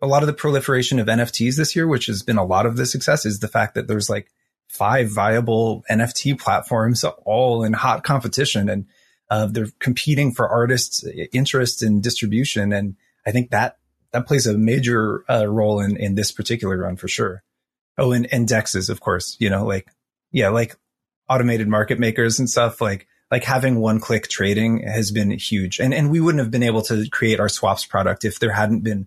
A 0.00 0.06
lot 0.06 0.22
of 0.22 0.26
the 0.26 0.32
proliferation 0.32 0.98
of 0.98 1.06
NFTs 1.06 1.56
this 1.56 1.74
year, 1.74 1.86
which 1.86 2.06
has 2.06 2.22
been 2.22 2.38
a 2.38 2.44
lot 2.44 2.66
of 2.66 2.76
the 2.76 2.86
success, 2.86 3.24
is 3.24 3.40
the 3.40 3.48
fact 3.48 3.74
that 3.74 3.88
there's 3.88 4.10
like 4.10 4.30
five 4.74 5.08
viable 5.08 5.84
NFT 5.88 6.38
platforms 6.38 7.04
all 7.24 7.62
in 7.62 7.72
hot 7.72 8.02
competition 8.02 8.68
and 8.68 8.86
uh, 9.30 9.46
they're 9.46 9.68
competing 9.78 10.32
for 10.32 10.48
artists' 10.48 11.04
interest 11.32 11.82
in 11.82 12.00
distribution. 12.00 12.72
And 12.72 12.96
I 13.24 13.30
think 13.30 13.50
that 13.50 13.78
that 14.10 14.26
plays 14.26 14.46
a 14.46 14.58
major 14.58 15.24
uh, 15.30 15.46
role 15.46 15.80
in, 15.80 15.96
in 15.96 16.16
this 16.16 16.32
particular 16.32 16.76
run 16.76 16.96
for 16.96 17.08
sure. 17.08 17.42
Oh, 17.96 18.12
and, 18.12 18.26
and 18.32 18.48
dexes, 18.48 18.90
of 18.90 19.00
course, 19.00 19.36
you 19.38 19.48
know, 19.48 19.64
like 19.64 19.88
yeah, 20.32 20.48
like 20.48 20.76
automated 21.28 21.68
market 21.68 22.00
makers 22.00 22.40
and 22.40 22.50
stuff 22.50 22.80
like, 22.80 23.06
like 23.30 23.44
having 23.44 23.78
one 23.78 24.00
click 24.00 24.28
trading 24.28 24.86
has 24.86 25.12
been 25.12 25.30
huge. 25.30 25.78
And, 25.78 25.94
and 25.94 26.10
we 26.10 26.20
wouldn't 26.20 26.42
have 26.42 26.50
been 26.50 26.64
able 26.64 26.82
to 26.82 27.08
create 27.10 27.38
our 27.38 27.48
swaps 27.48 27.86
product 27.86 28.24
if 28.24 28.40
there 28.40 28.52
hadn't 28.52 28.82
been 28.82 29.06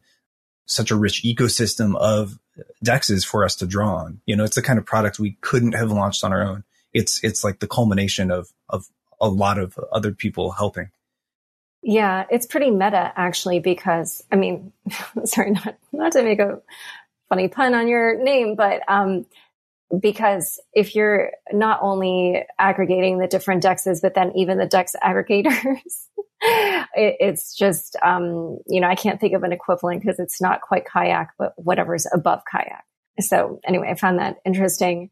such 0.65 0.91
a 0.91 0.95
rich 0.95 1.23
ecosystem 1.23 1.95
of 1.97 2.39
dexes 2.83 3.25
for 3.25 3.43
us 3.43 3.55
to 3.57 3.67
draw 3.67 3.95
on. 3.95 4.21
You 4.25 4.35
know, 4.35 4.43
it's 4.43 4.55
the 4.55 4.61
kind 4.61 4.79
of 4.79 4.85
product 4.85 5.19
we 5.19 5.37
couldn't 5.41 5.73
have 5.73 5.91
launched 5.91 6.23
on 6.23 6.33
our 6.33 6.41
own. 6.41 6.63
It's, 6.93 7.23
it's 7.23 7.43
like 7.43 7.59
the 7.59 7.67
culmination 7.67 8.31
of, 8.31 8.49
of 8.69 8.85
a 9.19 9.27
lot 9.27 9.57
of 9.57 9.77
other 9.91 10.11
people 10.11 10.51
helping. 10.51 10.89
Yeah, 11.81 12.25
it's 12.29 12.45
pretty 12.45 12.71
meta 12.71 13.13
actually, 13.15 13.59
because 13.59 14.23
I 14.31 14.35
mean, 14.35 14.73
sorry, 15.25 15.51
not, 15.51 15.77
not 15.91 16.11
to 16.13 16.23
make 16.23 16.39
a 16.39 16.61
funny 17.29 17.47
pun 17.47 17.73
on 17.73 17.87
your 17.87 18.21
name, 18.21 18.55
but, 18.55 18.81
um, 18.87 19.25
because 19.99 20.59
if 20.73 20.95
you're 20.95 21.31
not 21.51 21.79
only 21.81 22.43
aggregating 22.59 23.19
the 23.19 23.27
different 23.27 23.63
dexes, 23.63 24.01
but 24.01 24.15
then 24.15 24.31
even 24.35 24.57
the 24.57 24.65
dex 24.65 24.95
aggregators, 25.01 26.07
it, 26.41 27.15
it's 27.19 27.55
just, 27.55 27.95
um, 28.03 28.57
you 28.67 28.81
know, 28.81 28.87
I 28.87 28.95
can't 28.95 29.19
think 29.19 29.33
of 29.33 29.43
an 29.43 29.53
equivalent 29.53 30.01
because 30.01 30.19
it's 30.19 30.41
not 30.41 30.61
quite 30.61 30.85
kayak, 30.85 31.29
but 31.37 31.53
whatever's 31.55 32.07
above 32.13 32.41
kayak. 32.51 32.83
So 33.19 33.59
anyway, 33.65 33.89
I 33.89 33.95
found 33.95 34.19
that 34.19 34.37
interesting. 34.45 35.09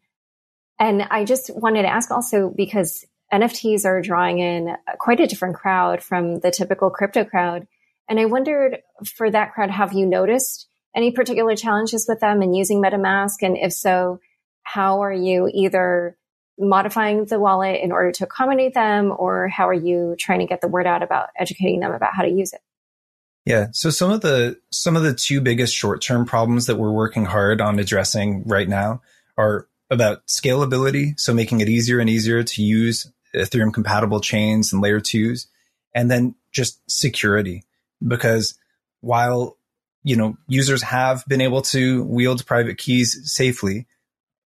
And 0.79 1.03
I 1.03 1.24
just 1.24 1.50
wanted 1.55 1.84
to 1.84 1.88
ask 1.88 2.12
also 2.12 2.51
because 2.55 3.05
NFTs 3.34 3.86
are 3.86 4.01
drawing 4.01 4.39
in 4.39 4.75
quite 5.00 5.20
a 5.20 5.27
different 5.27 5.55
crowd 5.55 6.03
from 6.03 6.39
the 6.39 6.51
typical 6.51 6.89
crypto 6.89 7.24
crowd. 7.24 7.65
And 8.10 8.20
I 8.20 8.25
wondered 8.25 8.79
for 9.15 9.32
that 9.32 9.53
crowd, 9.53 9.72
have 9.72 9.94
you 9.94 10.05
noticed 10.05 10.67
any 10.96 11.12
particular 11.12 11.55
challenges 11.55 12.05
with 12.08 12.20
them 12.20 12.41
and 12.41 12.55
using 12.55 12.82
MetaMask? 12.82 13.41
And 13.41 13.58
if 13.58 13.74
so, 13.74 14.20
how 14.66 15.02
are 15.04 15.14
you 15.14 15.50
either 15.54 16.18
modifying 16.58 17.26
the 17.26 17.40
wallet 17.40 17.80
in 17.82 17.92
order 17.92 18.12
to 18.12 18.24
accommodate 18.26 18.74
them 18.74 19.14
or 19.18 19.48
how 19.48 19.68
are 19.68 19.74
you 19.74 20.16
trying 20.20 20.40
to 20.40 20.46
get 20.46 20.62
the 20.62 20.68
word 20.68 20.88
out 20.88 21.04
about 21.04 21.30
educating 21.38 21.80
them 21.80 21.94
about 21.94 22.14
how 22.14 22.24
to 22.24 22.30
use 22.30 22.52
it? 22.52 22.62
Yeah. 23.46 23.68
So 23.72 23.92
some 23.92 24.12
of 24.12 24.22
the, 24.22 24.60
some 24.72 24.96
of 24.96 25.04
the 25.04 25.14
two 25.14 25.40
biggest 25.40 25.76
short 25.76 26.02
term 26.02 26.26
problems 26.26 26.66
that 26.66 26.78
we're 26.78 26.92
working 26.92 27.26
hard 27.26 27.62
on 27.62 27.78
addressing 27.78 28.44
right 28.46 28.68
now 28.68 29.02
are 29.38 29.68
about 29.92 30.26
scalability. 30.28 31.20
So 31.20 31.34
making 31.34 31.62
it 31.62 31.70
easier 31.70 32.00
and 32.00 32.10
easier 32.10 32.42
to 32.44 32.64
use 32.64 33.12
Ethereum 33.36 33.74
compatible 33.74 34.20
chains 34.20 34.74
and 34.74 34.82
layer 34.82 35.00
twos. 35.00 35.48
And 35.94 36.10
then 36.10 36.36
just 36.52 36.80
security 36.90 37.64
because 38.06 38.58
while, 39.02 39.58
you 40.04 40.16
know, 40.16 40.38
users 40.48 40.82
have 40.82 41.24
been 41.28 41.42
able 41.42 41.62
to 41.64 42.04
wield 42.06 42.46
private 42.46 42.78
keys 42.78 43.32
safely, 43.32 43.86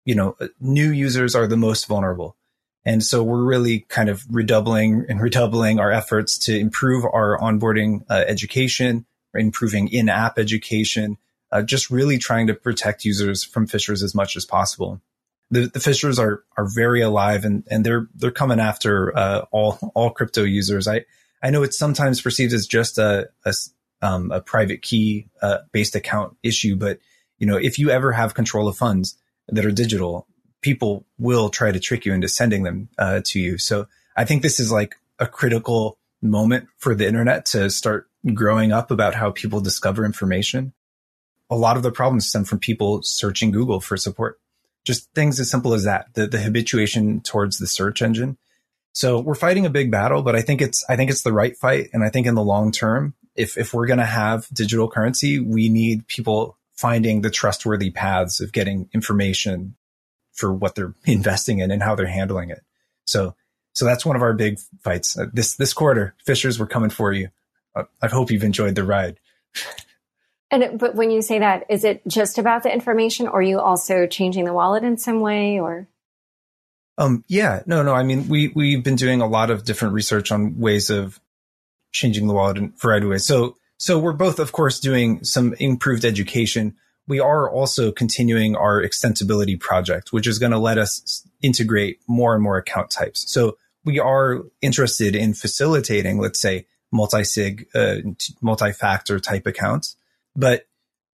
you 0.08 0.16
know, 0.16 0.38
new 0.62 0.90
users 0.92 1.36
are 1.36 1.48
the 1.48 1.58
most 1.58 1.86
vulnerable. 1.86 2.38
And 2.86 3.04
so 3.04 3.22
we're 3.22 3.44
really 3.44 3.82
kind 3.90 4.08
of 4.08 4.24
redoubling 4.30 5.06
and 5.10 5.20
redoubling 5.20 5.80
our 5.80 5.92
efforts 5.92 6.38
to 6.46 6.58
improve 6.58 7.04
our 7.04 7.38
onboarding 7.38 8.06
uh, 8.10 8.24
education, 8.26 9.06
improving 9.34 9.90
in-app 9.90 10.40
education, 10.40 11.18
uh, 11.52 11.62
just 11.62 11.92
really 11.92 12.18
trying 12.18 12.48
to 12.48 12.54
protect 12.54 13.04
users 13.04 13.44
from 13.44 13.68
phishers 13.68 14.02
as 14.02 14.16
much 14.16 14.38
as 14.38 14.46
possible 14.46 15.02
the, 15.50 15.62
the 15.62 15.80
phishers 15.80 16.20
are 16.20 16.44
are 16.58 16.68
very 16.74 17.02
alive 17.02 17.46
and 17.46 17.64
and 17.70 17.86
they're 17.86 18.08
they're 18.16 18.32
coming 18.32 18.60
after 18.60 19.18
uh, 19.18 19.46
all 19.52 19.80
all 19.96 20.10
crypto 20.10 20.44
users. 20.44 20.88
I 20.88 21.06
I 21.42 21.52
know 21.52 21.64
it's 21.64 21.78
sometimes 21.78 22.22
perceived 22.22 22.54
as 22.54 22.68
just 22.68 22.98
a 22.98 23.30
a, 23.46 23.54
um, 24.02 24.32
a 24.32 24.42
private 24.42 24.82
key 24.82 25.30
uh, 25.42 25.60
based 25.72 25.96
account 25.96 26.36
issue, 26.44 26.76
but 26.76 27.00
you 27.38 27.48
know 27.48 27.58
if 27.58 27.80
you 27.80 27.90
ever 27.90 28.12
have 28.12 28.34
control 28.34 28.68
of 28.68 28.78
funds 28.78 29.18
that 29.50 29.66
are 29.66 29.72
digital, 29.72 30.28
people 30.62 31.06
will 31.18 31.50
try 31.50 31.72
to 31.72 31.80
trick 31.80 32.06
you 32.06 32.14
into 32.14 32.28
sending 32.28 32.64
them 32.64 32.90
uh, 32.98 33.22
to 33.26 33.40
you. 33.40 33.58
So 33.58 33.88
I 34.16 34.26
think 34.26 34.42
this 34.42 34.60
is 34.60 34.72
like 34.72 34.96
a 35.20 35.28
critical 35.28 35.98
moment 36.22 36.68
for 36.78 36.96
the 36.96 37.08
internet 37.08 37.46
to 37.46 37.70
start 37.70 38.10
growing 38.34 38.72
up 38.72 38.92
about 38.92 39.16
how 39.16 39.32
people 39.32 39.62
discover 39.62 40.06
information. 40.06 40.74
A 41.50 41.56
lot 41.56 41.78
of 41.78 41.84
the 41.84 41.92
problems 41.92 42.28
stem 42.28 42.44
from 42.44 42.60
people 42.60 43.02
searching 43.04 43.52
Google 43.52 43.80
for 43.80 43.96
support 43.96 44.40
just 44.84 45.14
things 45.14 45.40
as 45.40 45.52
simple 45.52 45.74
as 45.74 45.84
that, 45.84 46.08
the, 46.14 46.28
the 46.28 46.40
habituation 46.40 47.20
towards 47.20 47.58
the 47.58 47.68
search 47.68 48.02
engine. 48.02 48.38
So 48.94 49.20
we're 49.20 49.36
fighting 49.36 49.66
a 49.66 49.70
big 49.70 49.92
battle, 49.92 50.24
but 50.24 50.36
I 50.36 50.42
think 50.42 50.62
it's, 50.62 50.84
I 50.90 50.96
think 50.96 51.12
it's 51.12 51.24
the 51.24 51.34
right 51.34 51.56
fight. 51.56 51.90
And 51.94 52.04
I 52.04 52.10
think 52.10 52.26
in 52.26 52.36
the 52.36 52.44
long 52.44 52.72
term, 52.72 53.14
if, 53.36 53.58
if 53.58 53.74
we're 53.74 53.86
going 53.86 54.00
to 54.00 54.06
have 54.06 54.48
digital 54.52 54.90
currency, 54.90 55.40
we 55.40 55.70
need 55.70 56.08
people 56.08 56.57
finding 56.78 57.22
the 57.22 57.30
trustworthy 57.30 57.90
paths 57.90 58.40
of 58.40 58.52
getting 58.52 58.90
information 58.94 59.76
for 60.34 60.54
what 60.54 60.76
they're 60.76 60.94
investing 61.06 61.60
in 61.60 61.72
and 61.72 61.84
how 61.84 61.96
they're 61.96 62.08
handling 62.08 62.50
it. 62.50 62.62
So, 63.06 63.36
so 63.74 63.86
that's 63.86 64.06
one 64.06 64.16
of 64.16 64.22
our 64.22 64.34
big 64.34 64.60
fights 64.82 65.18
uh, 65.18 65.26
this, 65.34 65.56
this 65.56 65.74
quarter. 65.74 66.16
Phishers, 66.26 66.60
we're 66.60 66.68
coming 66.68 66.90
for 66.90 67.12
you. 67.12 67.30
Uh, 67.76 67.84
I 68.02 68.08
hope 68.08 68.32
you've 68.32 68.44
enjoyed 68.44 68.76
the 68.76 68.84
ride. 68.84 69.20
And 70.50 70.80
but 70.80 70.96
when 70.96 71.12
you 71.12 71.22
say 71.22 71.40
that, 71.40 71.66
is 71.70 71.84
it 71.84 72.02
just 72.08 72.38
about 72.38 72.64
the 72.64 72.74
information, 72.74 73.28
or 73.28 73.40
are 73.40 73.42
you 73.42 73.60
also 73.60 74.08
changing 74.08 74.46
the 74.46 74.54
wallet 74.54 74.84
in 74.84 74.98
some 74.98 75.20
way, 75.20 75.60
or? 75.60 75.88
Um. 76.98 77.26
Yeah. 77.28 77.64
No. 77.66 77.84
No. 77.84 77.94
I 77.94 78.04
mean, 78.04 78.30
we 78.30 78.54
we've 78.56 78.84
been 78.84 78.96
doing 78.96 79.22
a 79.22 79.28
lot 79.28 79.52
of 79.52 79.66
different 79.66 79.94
research 79.94 80.32
on 80.32 80.58
ways 80.58 80.90
of 80.90 81.20
changing 81.92 82.28
the 82.28 82.34
wallet 82.34 82.58
in 82.58 82.64
a 82.66 82.80
variety 82.80 83.06
of 83.06 83.10
ways. 83.12 83.26
So 83.26 83.57
so 83.78 84.00
we're 84.00 84.14
both, 84.14 84.40
of 84.40 84.52
course, 84.52 84.80
doing 84.80 85.24
some 85.24 85.54
improved 85.60 86.06
education. 86.06 86.76
We 87.08 87.20
are 87.20 87.50
also 87.50 87.92
continuing 87.92 88.56
our 88.56 88.82
extensibility 88.82 89.60
project, 89.60 90.12
which 90.12 90.28
is 90.28 90.40
going 90.40 90.52
to 90.52 90.60
let 90.60 90.78
us 90.78 91.28
integrate 91.42 92.00
more 92.08 92.34
and 92.34 92.44
more 92.44 92.58
account 92.58 92.90
types. 92.90 93.32
So 93.32 93.58
we 93.86 94.00
are 94.00 94.44
interested 94.62 95.16
in 95.16 95.34
facilitating, 95.34 96.20
let's 96.20 96.40
say, 96.40 96.66
multi-sig, 96.92 97.68
uh, 97.76 97.98
multi-factor 98.42 99.20
type 99.20 99.46
accounts 99.46 99.96
but 100.38 100.68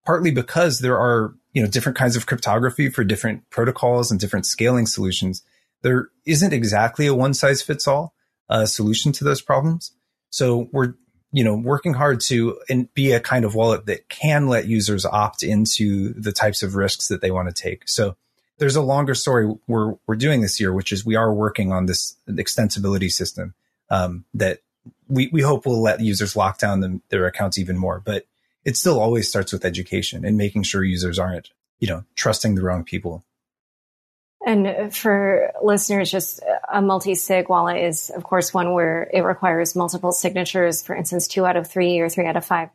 partly 0.05 0.29
because 0.29 0.79
there 0.79 0.99
are, 0.99 1.33
you 1.53 1.63
know, 1.63 1.69
different 1.69 1.97
kinds 1.97 2.15
of 2.15 2.25
cryptography 2.25 2.89
for 2.89 3.03
different 3.03 3.49
protocols 3.49 4.11
and 4.11 4.19
different 4.19 4.45
scaling 4.45 4.85
solutions. 4.85 5.41
There 5.81 6.09
isn't 6.25 6.53
exactly 6.53 7.07
a 7.07 7.15
one 7.15 7.33
size 7.33 7.61
fits 7.61 7.87
all 7.87 8.13
uh, 8.49 8.65
solution 8.65 9.13
to 9.13 9.23
those 9.23 9.41
problems. 9.41 9.93
So 10.29 10.67
we're, 10.73 10.95
you 11.33 11.43
know, 11.43 11.55
working 11.55 11.93
hard 11.93 12.21
to 12.21 12.59
be 12.93 13.11
a 13.11 13.19
kind 13.19 13.43
of 13.43 13.55
wallet 13.55 13.87
that 13.87 14.07
can 14.07 14.47
let 14.47 14.67
users 14.67 15.03
opt 15.03 15.41
into 15.41 16.13
the 16.13 16.31
types 16.31 16.61
of 16.61 16.75
risks 16.75 17.07
that 17.07 17.21
they 17.21 17.31
want 17.31 17.53
to 17.53 17.61
take. 17.61 17.89
So 17.89 18.15
there's 18.59 18.75
a 18.75 18.83
longer 18.83 19.15
story 19.15 19.51
we're, 19.67 19.95
we're 20.05 20.15
doing 20.15 20.41
this 20.41 20.59
year, 20.59 20.71
which 20.71 20.91
is 20.91 21.03
we 21.03 21.15
are 21.15 21.33
working 21.33 21.71
on 21.71 21.87
this 21.87 22.15
extensibility 22.29 23.11
system 23.11 23.55
um, 23.89 24.25
that 24.35 24.59
we, 25.07 25.29
we 25.33 25.41
hope 25.41 25.65
will 25.65 25.81
let 25.81 25.99
users 25.99 26.35
lock 26.35 26.59
down 26.59 27.01
their 27.09 27.25
accounts 27.25 27.57
even 27.57 27.77
more. 27.79 27.99
But 27.99 28.27
it 28.63 28.77
still 28.77 28.99
always 28.99 29.27
starts 29.27 29.51
with 29.51 29.65
education 29.65 30.23
and 30.23 30.37
making 30.37 30.63
sure 30.63 30.83
users 30.83 31.17
aren't, 31.17 31.49
you 31.79 31.87
know, 31.87 32.03
trusting 32.15 32.53
the 32.53 32.61
wrong 32.61 32.83
people. 32.83 33.25
And 34.45 34.93
for 34.93 35.51
listeners, 35.61 36.11
just 36.11 36.41
a 36.71 36.81
multi-sig 36.81 37.47
wallet 37.47 37.77
is, 37.77 38.09
of 38.09 38.23
course, 38.23 38.53
one 38.53 38.73
where 38.73 39.09
it 39.13 39.21
requires 39.21 39.75
multiple 39.75 40.11
signatures, 40.11 40.83
for 40.83 40.95
instance, 40.95 41.27
two 41.27 41.45
out 41.45 41.55
of 41.55 41.67
three 41.67 41.99
or 41.99 42.09
three 42.09 42.25
out 42.25 42.35
of 42.35 42.45
five. 42.45 42.69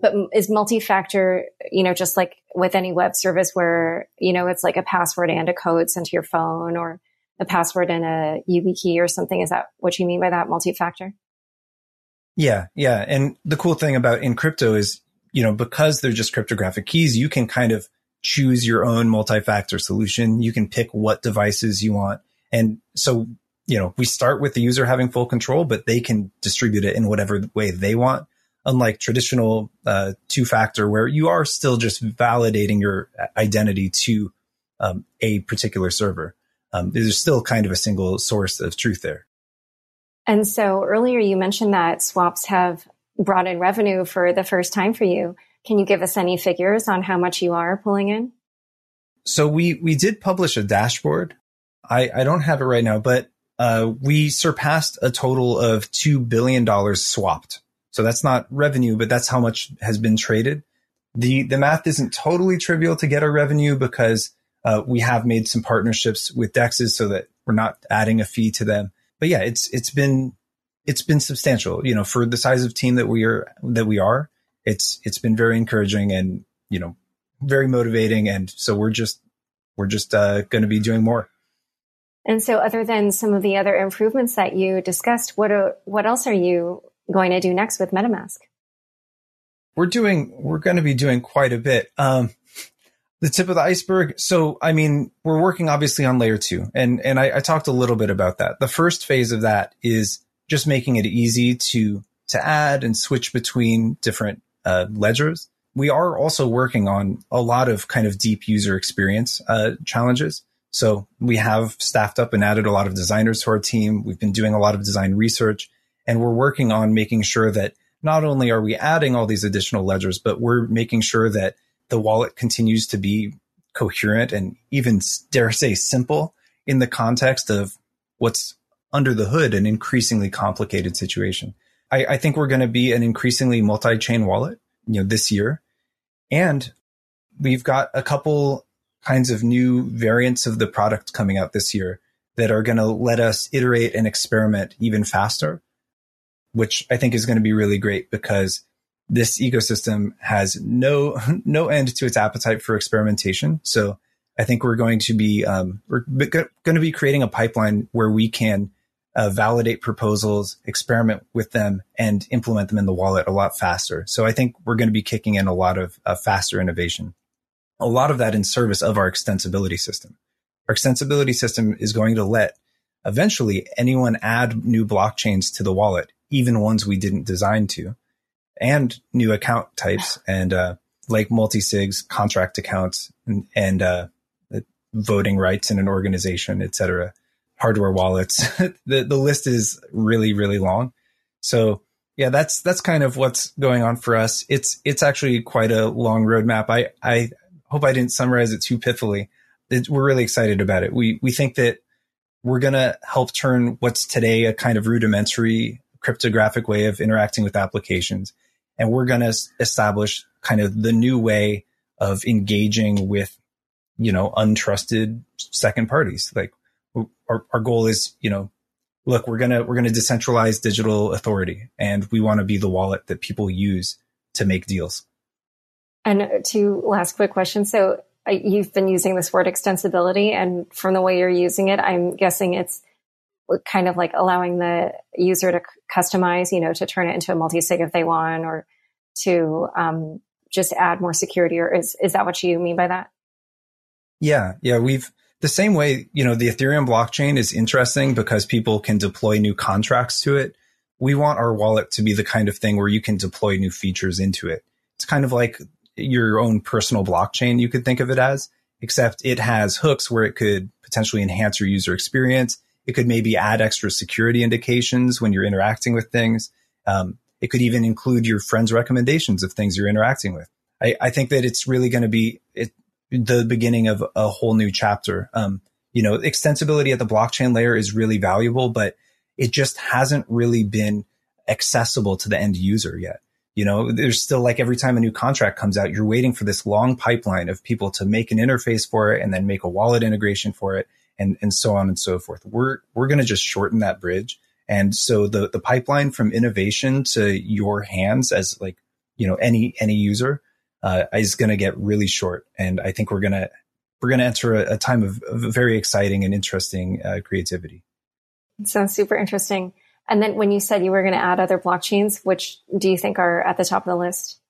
But 0.00 0.14
is 0.32 0.50
multi-factor, 0.50 1.46
you 1.72 1.82
know, 1.82 1.94
just 1.94 2.16
like 2.16 2.36
with 2.54 2.74
any 2.74 2.92
web 2.92 3.16
service 3.16 3.50
where, 3.54 4.08
you 4.18 4.32
know, 4.32 4.46
it's 4.46 4.62
like 4.62 4.76
a 4.76 4.82
password 4.82 5.30
and 5.30 5.48
a 5.48 5.54
code 5.54 5.90
sent 5.90 6.06
to 6.06 6.12
your 6.12 6.22
phone 6.22 6.76
or 6.76 7.00
a 7.40 7.44
password 7.44 7.90
and 7.90 8.04
a 8.04 8.42
YubiKey 8.48 8.98
or 8.98 9.08
something. 9.08 9.40
Is 9.40 9.50
that 9.50 9.70
what 9.78 9.98
you 9.98 10.06
mean 10.06 10.20
by 10.20 10.30
that 10.30 10.48
multi-factor? 10.48 11.12
Yeah. 12.36 12.66
Yeah. 12.74 13.04
And 13.06 13.36
the 13.44 13.56
cool 13.56 13.74
thing 13.74 13.96
about 13.96 14.22
in 14.22 14.36
crypto 14.36 14.74
is 14.74 15.00
you 15.34 15.42
know, 15.42 15.52
because 15.52 16.00
they're 16.00 16.12
just 16.12 16.32
cryptographic 16.32 16.86
keys, 16.86 17.18
you 17.18 17.28
can 17.28 17.48
kind 17.48 17.72
of 17.72 17.88
choose 18.24 18.66
your 18.66 18.84
own 18.84 19.08
multi-factor 19.08 19.78
solution. 19.78 20.42
You 20.42 20.52
can 20.52 20.68
pick 20.68 20.92
what 20.92 21.22
devices 21.22 21.82
you 21.82 21.92
want. 21.92 22.22
And 22.50 22.78
so, 22.96 23.26
you 23.66 23.78
know, 23.78 23.94
we 23.96 24.06
start 24.06 24.40
with 24.40 24.54
the 24.54 24.62
user 24.62 24.86
having 24.86 25.10
full 25.10 25.26
control, 25.26 25.64
but 25.64 25.86
they 25.86 26.00
can 26.00 26.32
distribute 26.40 26.84
it 26.84 26.96
in 26.96 27.06
whatever 27.06 27.42
way 27.54 27.70
they 27.70 27.94
want. 27.94 28.26
Unlike 28.66 28.98
traditional 28.98 29.70
uh, 29.84 30.14
two 30.28 30.46
factor, 30.46 30.88
where 30.88 31.06
you 31.06 31.28
are 31.28 31.44
still 31.44 31.76
just 31.76 32.02
validating 32.02 32.80
your 32.80 33.10
identity 33.36 33.90
to 33.90 34.32
um, 34.80 35.04
a 35.20 35.40
particular 35.40 35.90
server. 35.90 36.34
Um, 36.72 36.90
there's 36.90 37.18
still 37.18 37.42
kind 37.42 37.66
of 37.66 37.72
a 37.72 37.76
single 37.76 38.18
source 38.18 38.60
of 38.60 38.74
truth 38.74 39.02
there. 39.02 39.26
And 40.26 40.48
so 40.48 40.82
earlier 40.82 41.18
you 41.18 41.36
mentioned 41.36 41.74
that 41.74 42.00
swaps 42.00 42.46
have 42.46 42.88
brought 43.18 43.46
in 43.46 43.58
revenue 43.58 44.06
for 44.06 44.32
the 44.32 44.44
first 44.44 44.72
time 44.72 44.94
for 44.94 45.04
you. 45.04 45.36
Can 45.66 45.78
you 45.78 45.86
give 45.86 46.02
us 46.02 46.16
any 46.16 46.36
figures 46.36 46.88
on 46.88 47.02
how 47.02 47.18
much 47.18 47.42
you 47.42 47.52
are 47.52 47.76
pulling 47.76 48.08
in? 48.08 48.32
So 49.24 49.48
we 49.48 49.74
we 49.74 49.94
did 49.94 50.20
publish 50.20 50.56
a 50.56 50.62
dashboard. 50.62 51.34
I, 51.88 52.10
I 52.14 52.24
don't 52.24 52.42
have 52.42 52.60
it 52.60 52.64
right 52.64 52.84
now, 52.84 52.98
but 52.98 53.30
uh, 53.58 53.92
we 54.00 54.30
surpassed 54.30 54.98
a 55.02 55.10
total 55.10 55.58
of 55.58 55.90
two 55.90 56.20
billion 56.20 56.64
dollars 56.64 57.04
swapped. 57.04 57.60
So 57.90 58.02
that's 58.02 58.24
not 58.24 58.46
revenue, 58.50 58.96
but 58.96 59.08
that's 59.08 59.28
how 59.28 59.40
much 59.40 59.70
has 59.80 59.98
been 59.98 60.16
traded. 60.16 60.62
The 61.14 61.44
the 61.44 61.58
math 61.58 61.86
isn't 61.86 62.12
totally 62.12 62.58
trivial 62.58 62.96
to 62.96 63.06
get 63.06 63.22
our 63.22 63.32
revenue 63.32 63.76
because 63.76 64.34
Uh, 64.64 64.82
we 64.86 65.00
have 65.00 65.26
made 65.26 65.46
some 65.46 65.62
partnerships 65.62 66.32
with 66.32 66.54
dexes 66.54 66.96
so 66.96 67.08
that 67.08 67.28
we're 67.44 67.52
not 67.52 67.76
adding 67.90 68.22
a 68.22 68.24
fee 68.24 68.50
to 68.50 68.64
them. 68.64 68.92
But 69.20 69.28
yeah, 69.28 69.44
it's 69.44 69.68
it's 69.74 69.90
been 69.90 70.32
it's 70.86 71.04
been 71.04 71.20
substantial. 71.20 71.86
You 71.86 71.94
know, 71.94 72.04
for 72.04 72.24
the 72.26 72.38
size 72.38 72.64
of 72.64 72.72
team 72.72 72.96
that 72.96 73.06
we 73.06 73.24
are 73.24 73.52
that 73.74 73.86
we 73.86 73.98
are, 74.00 74.30
it's 74.64 75.00
it's 75.04 75.18
been 75.18 75.36
very 75.36 75.56
encouraging 75.56 76.12
and 76.12 76.44
you 76.70 76.78
know 76.78 76.96
very 77.42 77.68
motivating. 77.68 78.28
And 78.28 78.50
so 78.50 78.74
we're 78.74 78.90
just 78.90 79.20
we're 79.76 79.86
just 79.86 80.14
uh, 80.14 80.42
going 80.42 80.62
to 80.62 80.68
be 80.68 80.80
doing 80.80 81.02
more. 81.02 81.28
And 82.26 82.42
so, 82.42 82.58
other 82.58 82.84
than 82.84 83.12
some 83.12 83.34
of 83.34 83.42
the 83.42 83.56
other 83.58 83.76
improvements 83.76 84.36
that 84.36 84.56
you 84.56 84.80
discussed, 84.80 85.36
what 85.36 85.50
are, 85.50 85.76
what 85.84 86.06
else 86.06 86.26
are 86.26 86.32
you 86.32 86.82
going 87.12 87.32
to 87.32 87.40
do 87.40 87.52
next 87.52 87.78
with 87.78 87.90
MetaMask? 87.90 88.38
We're 89.76 89.86
doing 89.86 90.32
we're 90.40 90.58
going 90.58 90.76
to 90.76 90.82
be 90.82 90.94
doing 90.94 91.20
quite 91.20 91.52
a 91.52 91.58
bit. 91.58 91.90
Um, 91.98 92.30
the 93.20 93.28
tip 93.28 93.48
of 93.48 93.56
the 93.56 93.60
iceberg. 93.62 94.18
So, 94.18 94.58
I 94.62 94.72
mean, 94.72 95.10
we're 95.22 95.40
working 95.40 95.68
obviously 95.68 96.04
on 96.04 96.18
layer 96.18 96.38
two, 96.38 96.70
and 96.74 97.00
and 97.00 97.18
I, 97.18 97.36
I 97.36 97.40
talked 97.40 97.66
a 97.66 97.72
little 97.72 97.96
bit 97.96 98.10
about 98.10 98.38
that. 98.38 98.58
The 98.60 98.68
first 98.68 99.04
phase 99.04 99.32
of 99.32 99.42
that 99.42 99.74
is 99.82 100.24
just 100.48 100.66
making 100.66 100.96
it 100.96 101.06
easy 101.06 101.56
to 101.56 102.04
to 102.28 102.46
add 102.46 102.84
and 102.84 102.96
switch 102.96 103.32
between 103.32 103.98
different 104.00 104.42
uh, 104.64 104.86
ledgers. 104.90 105.48
We 105.74 105.90
are 105.90 106.16
also 106.16 106.46
working 106.46 106.88
on 106.88 107.18
a 107.30 107.42
lot 107.42 107.68
of 107.68 107.88
kind 107.88 108.06
of 108.06 108.18
deep 108.18 108.46
user 108.46 108.76
experience 108.76 109.40
uh, 109.48 109.72
challenges. 109.84 110.42
So 110.70 111.06
we 111.20 111.36
have 111.36 111.76
staffed 111.78 112.18
up 112.18 112.32
and 112.32 112.42
added 112.42 112.66
a 112.66 112.72
lot 112.72 112.86
of 112.86 112.94
designers 112.94 113.42
to 113.42 113.50
our 113.50 113.58
team. 113.58 114.02
We've 114.04 114.18
been 114.18 114.32
doing 114.32 114.54
a 114.54 114.58
lot 114.58 114.74
of 114.74 114.84
design 114.84 115.14
research 115.14 115.70
and 116.06 116.20
we're 116.20 116.32
working 116.32 116.72
on 116.72 116.94
making 116.94 117.22
sure 117.22 117.50
that 117.50 117.74
not 118.02 118.24
only 118.24 118.50
are 118.50 118.60
we 118.60 118.76
adding 118.76 119.16
all 119.16 119.26
these 119.26 119.44
additional 119.44 119.84
ledgers, 119.84 120.18
but 120.18 120.40
we're 120.40 120.66
making 120.66 121.00
sure 121.00 121.30
that 121.30 121.56
the 121.88 121.98
wallet 121.98 122.36
continues 122.36 122.86
to 122.88 122.98
be 122.98 123.34
coherent 123.72 124.32
and 124.32 124.56
even 124.70 125.00
dare 125.30 125.50
say 125.50 125.74
simple 125.74 126.34
in 126.66 126.78
the 126.78 126.86
context 126.86 127.50
of 127.50 127.76
what's 128.18 128.54
under 128.92 129.14
the 129.14 129.26
hood, 129.26 129.54
an 129.54 129.66
increasingly 129.66 130.30
complicated 130.30 130.96
situation. 130.96 131.54
I, 131.90 132.06
I 132.06 132.16
think 132.16 132.36
we're 132.36 132.46
going 132.46 132.60
to 132.60 132.68
be 132.68 132.92
an 132.92 133.02
increasingly 133.02 133.62
multi-chain 133.62 134.26
wallet, 134.26 134.58
you 134.86 135.02
know, 135.02 135.08
this 135.08 135.30
year. 135.30 135.62
And 136.30 136.72
we've 137.38 137.64
got 137.64 137.90
a 137.94 138.02
couple 138.02 138.66
kinds 139.04 139.30
of 139.30 139.42
new 139.42 139.84
variants 139.90 140.46
of 140.46 140.58
the 140.58 140.66
product 140.66 141.12
coming 141.12 141.38
out 141.38 141.52
this 141.52 141.74
year 141.74 142.00
that 142.36 142.50
are 142.50 142.62
going 142.62 142.78
to 142.78 142.86
let 142.86 143.20
us 143.20 143.48
iterate 143.52 143.94
and 143.94 144.06
experiment 144.06 144.74
even 144.78 145.04
faster, 145.04 145.62
which 146.52 146.86
I 146.90 146.96
think 146.96 147.14
is 147.14 147.26
going 147.26 147.36
to 147.36 147.42
be 147.42 147.52
really 147.52 147.78
great 147.78 148.10
because 148.10 148.62
this 149.08 149.40
ecosystem 149.40 150.12
has 150.20 150.60
no 150.60 151.18
no 151.44 151.68
end 151.68 151.94
to 151.96 152.06
its 152.06 152.16
appetite 152.16 152.62
for 152.62 152.74
experimentation. 152.74 153.60
So 153.62 153.98
I 154.38 154.44
think 154.44 154.64
we're 154.64 154.76
going 154.76 154.98
to 155.00 155.14
be 155.14 155.44
um, 155.44 155.82
we're 155.88 156.00
going 156.00 156.48
to 156.64 156.80
be 156.80 156.92
creating 156.92 157.22
a 157.22 157.28
pipeline 157.28 157.88
where 157.92 158.10
we 158.10 158.28
can 158.28 158.70
uh, 159.16 159.30
validate 159.30 159.80
proposals, 159.80 160.56
experiment 160.64 161.24
with 161.32 161.52
them, 161.52 161.82
and 161.98 162.26
implement 162.30 162.68
them 162.68 162.78
in 162.78 162.86
the 162.86 162.92
wallet 162.92 163.26
a 163.26 163.32
lot 163.32 163.58
faster. 163.58 164.04
So 164.06 164.24
I 164.24 164.32
think 164.32 164.54
we're 164.64 164.76
going 164.76 164.88
to 164.88 164.92
be 164.92 165.02
kicking 165.02 165.34
in 165.34 165.46
a 165.46 165.54
lot 165.54 165.78
of 165.78 165.98
uh, 166.04 166.16
faster 166.16 166.60
innovation 166.60 167.14
a 167.80 167.86
lot 167.86 168.10
of 168.10 168.18
that 168.18 168.34
in 168.34 168.44
service 168.44 168.82
of 168.82 168.96
our 168.96 169.10
extensibility 169.10 169.78
system. 169.78 170.16
Our 170.68 170.74
extensibility 170.74 171.34
system 171.34 171.76
is 171.78 171.92
going 171.92 172.14
to 172.14 172.24
let 172.24 172.56
eventually 173.04 173.66
anyone 173.76 174.16
add 174.22 174.64
new 174.64 174.86
blockchains 174.86 175.54
to 175.56 175.62
the 175.62 175.72
wallet, 175.72 176.12
even 176.30 176.60
ones 176.60 176.86
we 176.86 176.96
didn't 176.96 177.26
design 177.26 177.66
to, 177.68 177.94
and 178.60 178.98
new 179.12 179.32
account 179.32 179.76
types 179.76 180.18
and 180.26 180.52
uh, 180.52 180.76
like 181.08 181.30
multi-sigs, 181.30 182.06
contract 182.06 182.58
accounts, 182.58 183.12
and, 183.26 183.46
and 183.54 183.82
uh, 183.82 184.06
voting 184.94 185.36
rights 185.36 185.70
in 185.70 185.78
an 185.78 185.88
organization, 185.88 186.62
etc. 186.62 187.12
Hardware 187.64 187.92
wallets. 187.92 188.46
the 188.84 189.04
the 189.04 189.16
list 189.16 189.46
is 189.46 189.80
really 189.90 190.34
really 190.34 190.58
long. 190.58 190.92
So 191.40 191.80
yeah, 192.14 192.28
that's 192.28 192.60
that's 192.60 192.82
kind 192.82 193.02
of 193.02 193.16
what's 193.16 193.52
going 193.58 193.82
on 193.82 193.96
for 193.96 194.16
us. 194.16 194.44
It's 194.50 194.82
it's 194.84 195.02
actually 195.02 195.40
quite 195.40 195.72
a 195.72 195.88
long 195.88 196.26
roadmap. 196.26 196.66
I 196.68 196.90
I 197.02 197.30
hope 197.68 197.82
I 197.82 197.94
didn't 197.94 198.12
summarize 198.12 198.52
it 198.52 198.60
too 198.60 198.78
pithily. 198.78 199.28
It, 199.70 199.88
we're 199.88 200.04
really 200.04 200.24
excited 200.24 200.60
about 200.60 200.82
it. 200.82 200.92
We 200.92 201.18
we 201.22 201.32
think 201.32 201.54
that 201.54 201.78
we're 202.42 202.58
to 202.74 202.98
help 203.02 203.32
turn 203.32 203.78
what's 203.80 204.06
today 204.06 204.44
a 204.44 204.52
kind 204.52 204.76
of 204.76 204.86
rudimentary 204.86 205.80
cryptographic 206.00 206.68
way 206.68 206.84
of 206.84 207.00
interacting 207.00 207.44
with 207.44 207.56
applications, 207.56 208.34
and 208.78 208.90
we're 208.90 209.06
to 209.22 209.34
establish 209.58 210.22
kind 210.42 210.60
of 210.60 210.82
the 210.82 210.92
new 210.92 211.18
way 211.18 211.64
of 211.96 212.26
engaging 212.26 213.08
with 213.08 213.38
you 213.96 214.12
know 214.12 214.34
untrusted 214.36 215.22
second 215.38 215.88
parties. 215.88 216.30
Like 216.36 216.52
our 217.28 217.44
our 217.52 217.60
goal 217.60 217.86
is 217.86 218.14
you 218.20 218.30
know 218.30 218.50
look 219.06 219.26
we're 219.26 219.38
gonna 219.38 219.62
we're 219.62 219.74
gonna 219.74 219.88
decentralize 219.88 220.60
digital 220.60 221.12
authority, 221.12 221.70
and 221.78 222.06
we 222.10 222.20
want 222.20 222.38
to 222.38 222.44
be 222.44 222.56
the 222.56 222.68
wallet 222.68 223.06
that 223.06 223.20
people 223.20 223.50
use 223.50 223.98
to 224.34 224.44
make 224.44 224.66
deals. 224.66 225.06
And 226.04 226.44
two 226.44 226.82
last 226.84 227.16
quick 227.16 227.32
questions. 227.32 227.70
So 227.70 228.02
uh, 228.28 228.32
you've 228.32 228.72
been 228.72 228.88
using 228.88 229.16
this 229.16 229.32
word 229.32 229.46
extensibility 229.46 230.32
and 230.32 230.66
from 230.72 230.94
the 230.94 231.00
way 231.00 231.18
you're 231.18 231.28
using 231.28 231.68
it, 231.68 231.78
I'm 231.78 232.16
guessing 232.16 232.54
it's 232.54 232.82
kind 233.66 233.88
of 233.88 233.96
like 233.96 234.12
allowing 234.14 234.58
the 234.58 234.92
user 235.16 235.52
to 235.52 235.60
customize, 235.94 236.52
you 236.52 236.60
know, 236.60 236.72
to 236.72 236.86
turn 236.86 237.08
it 237.08 237.14
into 237.14 237.32
a 237.32 237.34
multi-sig 237.34 237.80
if 237.80 237.92
they 237.92 238.04
want 238.04 238.44
or 238.44 238.66
to 239.22 239.68
um, 239.76 240.20
just 240.50 240.72
add 240.74 241.00
more 241.00 241.12
security 241.12 241.58
or 241.58 241.74
is, 241.74 241.96
is 242.02 242.14
that 242.14 242.26
what 242.26 242.42
you 242.42 242.58
mean 242.58 242.76
by 242.76 242.88
that? 242.88 243.10
Yeah. 244.20 244.54
Yeah. 244.62 244.78
We've 244.78 245.10
the 245.44 245.48
same 245.48 245.74
way, 245.74 246.08
you 246.14 246.24
know, 246.24 246.34
the 246.34 246.48
Ethereum 246.48 246.88
blockchain 246.88 247.36
is 247.36 247.52
interesting 247.52 248.14
because 248.14 248.46
people 248.46 248.80
can 248.80 248.96
deploy 248.96 249.36
new 249.36 249.54
contracts 249.54 250.22
to 250.22 250.38
it. 250.38 250.56
We 250.98 251.14
want 251.14 251.38
our 251.38 251.52
wallet 251.52 251.90
to 251.90 252.02
be 252.02 252.14
the 252.14 252.24
kind 252.24 252.48
of 252.48 252.56
thing 252.56 252.78
where 252.78 252.88
you 252.88 253.02
can 253.02 253.18
deploy 253.18 253.58
new 253.58 253.70
features 253.70 254.18
into 254.18 254.48
it. 254.48 254.64
It's 254.96 255.04
kind 255.04 255.22
of 255.22 255.32
like 255.32 255.60
your 255.96 256.38
own 256.38 256.62
personal 256.62 257.04
blockchain, 257.04 257.60
you 257.60 257.68
could 257.68 257.84
think 257.84 258.00
of 258.00 258.08
it 258.08 258.18
as, 258.18 258.48
except 258.80 259.20
it 259.22 259.38
has 259.38 259.76
hooks 259.76 260.10
where 260.10 260.24
it 260.24 260.32
could 260.32 260.70
potentially 260.82 261.20
enhance 261.20 261.60
your 261.60 261.68
user 261.68 261.92
experience. 261.92 262.56
It 262.86 262.94
could 262.94 263.06
maybe 263.06 263.36
add 263.36 263.60
extra 263.60 263.90
security 263.90 264.42
indications 264.42 265.20
when 265.20 265.34
you're 265.34 265.44
interacting 265.44 265.92
with 265.92 266.10
things. 266.10 266.50
Um, 266.86 267.18
it 267.42 267.48
could 267.48 267.60
even 267.60 267.84
include 267.84 268.26
your 268.26 268.40
friends' 268.40 268.72
recommendations 268.72 269.42
of 269.42 269.52
things 269.52 269.76
you're 269.76 269.88
interacting 269.88 270.32
with. 270.32 270.48
I, 270.82 270.96
I 271.02 271.10
think 271.10 271.28
that 271.28 271.44
it's 271.44 271.68
really 271.68 271.90
going 271.90 272.00
to 272.00 272.08
be 272.08 272.40
it, 272.54 272.72
the 273.18 273.44
beginning 273.44 273.88
of 273.88 274.04
a 274.14 274.28
whole 274.28 274.54
new 274.54 274.70
chapter. 274.70 275.30
Um, 275.34 275.60
you 275.92 276.02
know, 276.02 276.18
extensibility 276.18 276.92
at 276.92 276.98
the 276.98 277.06
blockchain 277.06 277.54
layer 277.54 277.76
is 277.76 277.94
really 277.94 278.18
valuable, 278.18 278.68
but 278.68 278.96
it 279.36 279.50
just 279.50 279.78
hasn't 279.78 280.26
really 280.28 280.64
been 280.64 281.04
accessible 281.48 282.16
to 282.18 282.28
the 282.28 282.38
end 282.38 282.56
user 282.56 282.98
yet. 282.98 283.20
You 283.54 283.64
know, 283.64 283.92
there's 283.92 284.20
still 284.20 284.40
like 284.40 284.58
every 284.58 284.76
time 284.76 284.96
a 284.96 285.00
new 285.00 285.12
contract 285.12 285.58
comes 285.58 285.78
out, 285.78 285.92
you're 285.92 286.04
waiting 286.04 286.32
for 286.32 286.42
this 286.42 286.66
long 286.66 286.96
pipeline 286.96 287.48
of 287.48 287.62
people 287.62 287.92
to 287.92 288.04
make 288.04 288.32
an 288.32 288.38
interface 288.38 288.88
for 288.88 289.12
it 289.12 289.22
and 289.22 289.32
then 289.32 289.46
make 289.46 289.62
a 289.62 289.68
wallet 289.68 290.02
integration 290.02 290.52
for 290.52 290.76
it 290.76 290.88
and, 291.18 291.36
and 291.40 291.54
so 291.54 291.76
on 291.76 291.86
and 291.86 291.98
so 291.98 292.18
forth. 292.18 292.44
We're, 292.44 292.78
we're 292.94 293.06
going 293.06 293.18
to 293.18 293.24
just 293.24 293.44
shorten 293.44 293.78
that 293.78 294.00
bridge. 294.00 294.40
And 294.68 294.94
so 294.94 295.28
the, 295.28 295.48
the 295.48 295.60
pipeline 295.60 296.10
from 296.10 296.32
innovation 296.32 297.04
to 297.04 297.30
your 297.30 297.82
hands 297.82 298.32
as 298.32 298.60
like, 298.60 298.76
you 299.16 299.28
know, 299.28 299.36
any, 299.36 299.74
any 299.78 299.94
user, 299.94 300.42
uh, 300.84 301.06
is 301.14 301.34
going 301.34 301.48
to 301.48 301.56
get 301.56 301.76
really 301.78 302.06
short. 302.06 302.46
And 302.58 302.78
I 302.78 302.92
think 302.92 303.10
we're 303.10 303.20
going 303.20 303.32
to, 303.32 303.50
we're 304.00 304.10
going 304.10 304.18
to 304.18 304.26
enter 304.26 304.54
a, 304.54 304.74
a, 304.74 304.76
time 304.76 305.02
of, 305.02 305.22
of, 305.22 305.40
very 305.40 305.78
exciting 305.78 306.24
and 306.24 306.34
interesting 306.34 307.00
uh, 307.02 307.20
creativity. 307.24 307.82
It 308.60 308.68
sounds 308.68 308.94
super 308.94 309.16
interesting. 309.16 309.72
And 310.08 310.22
then 310.22 310.34
when 310.34 310.52
you 310.52 310.60
said 310.60 310.84
you 310.84 310.90
were 310.90 311.00
going 311.00 311.14
to 311.14 311.18
add 311.18 311.40
other 311.40 311.58
blockchains, 311.58 312.22
which 312.22 312.58
do 312.76 312.90
you 312.90 312.98
think 312.98 313.18
are 313.18 313.40
at 313.42 313.56
the 313.56 313.64
top 313.64 313.86
of 313.86 313.90
the 313.90 313.96
list? 313.96 314.40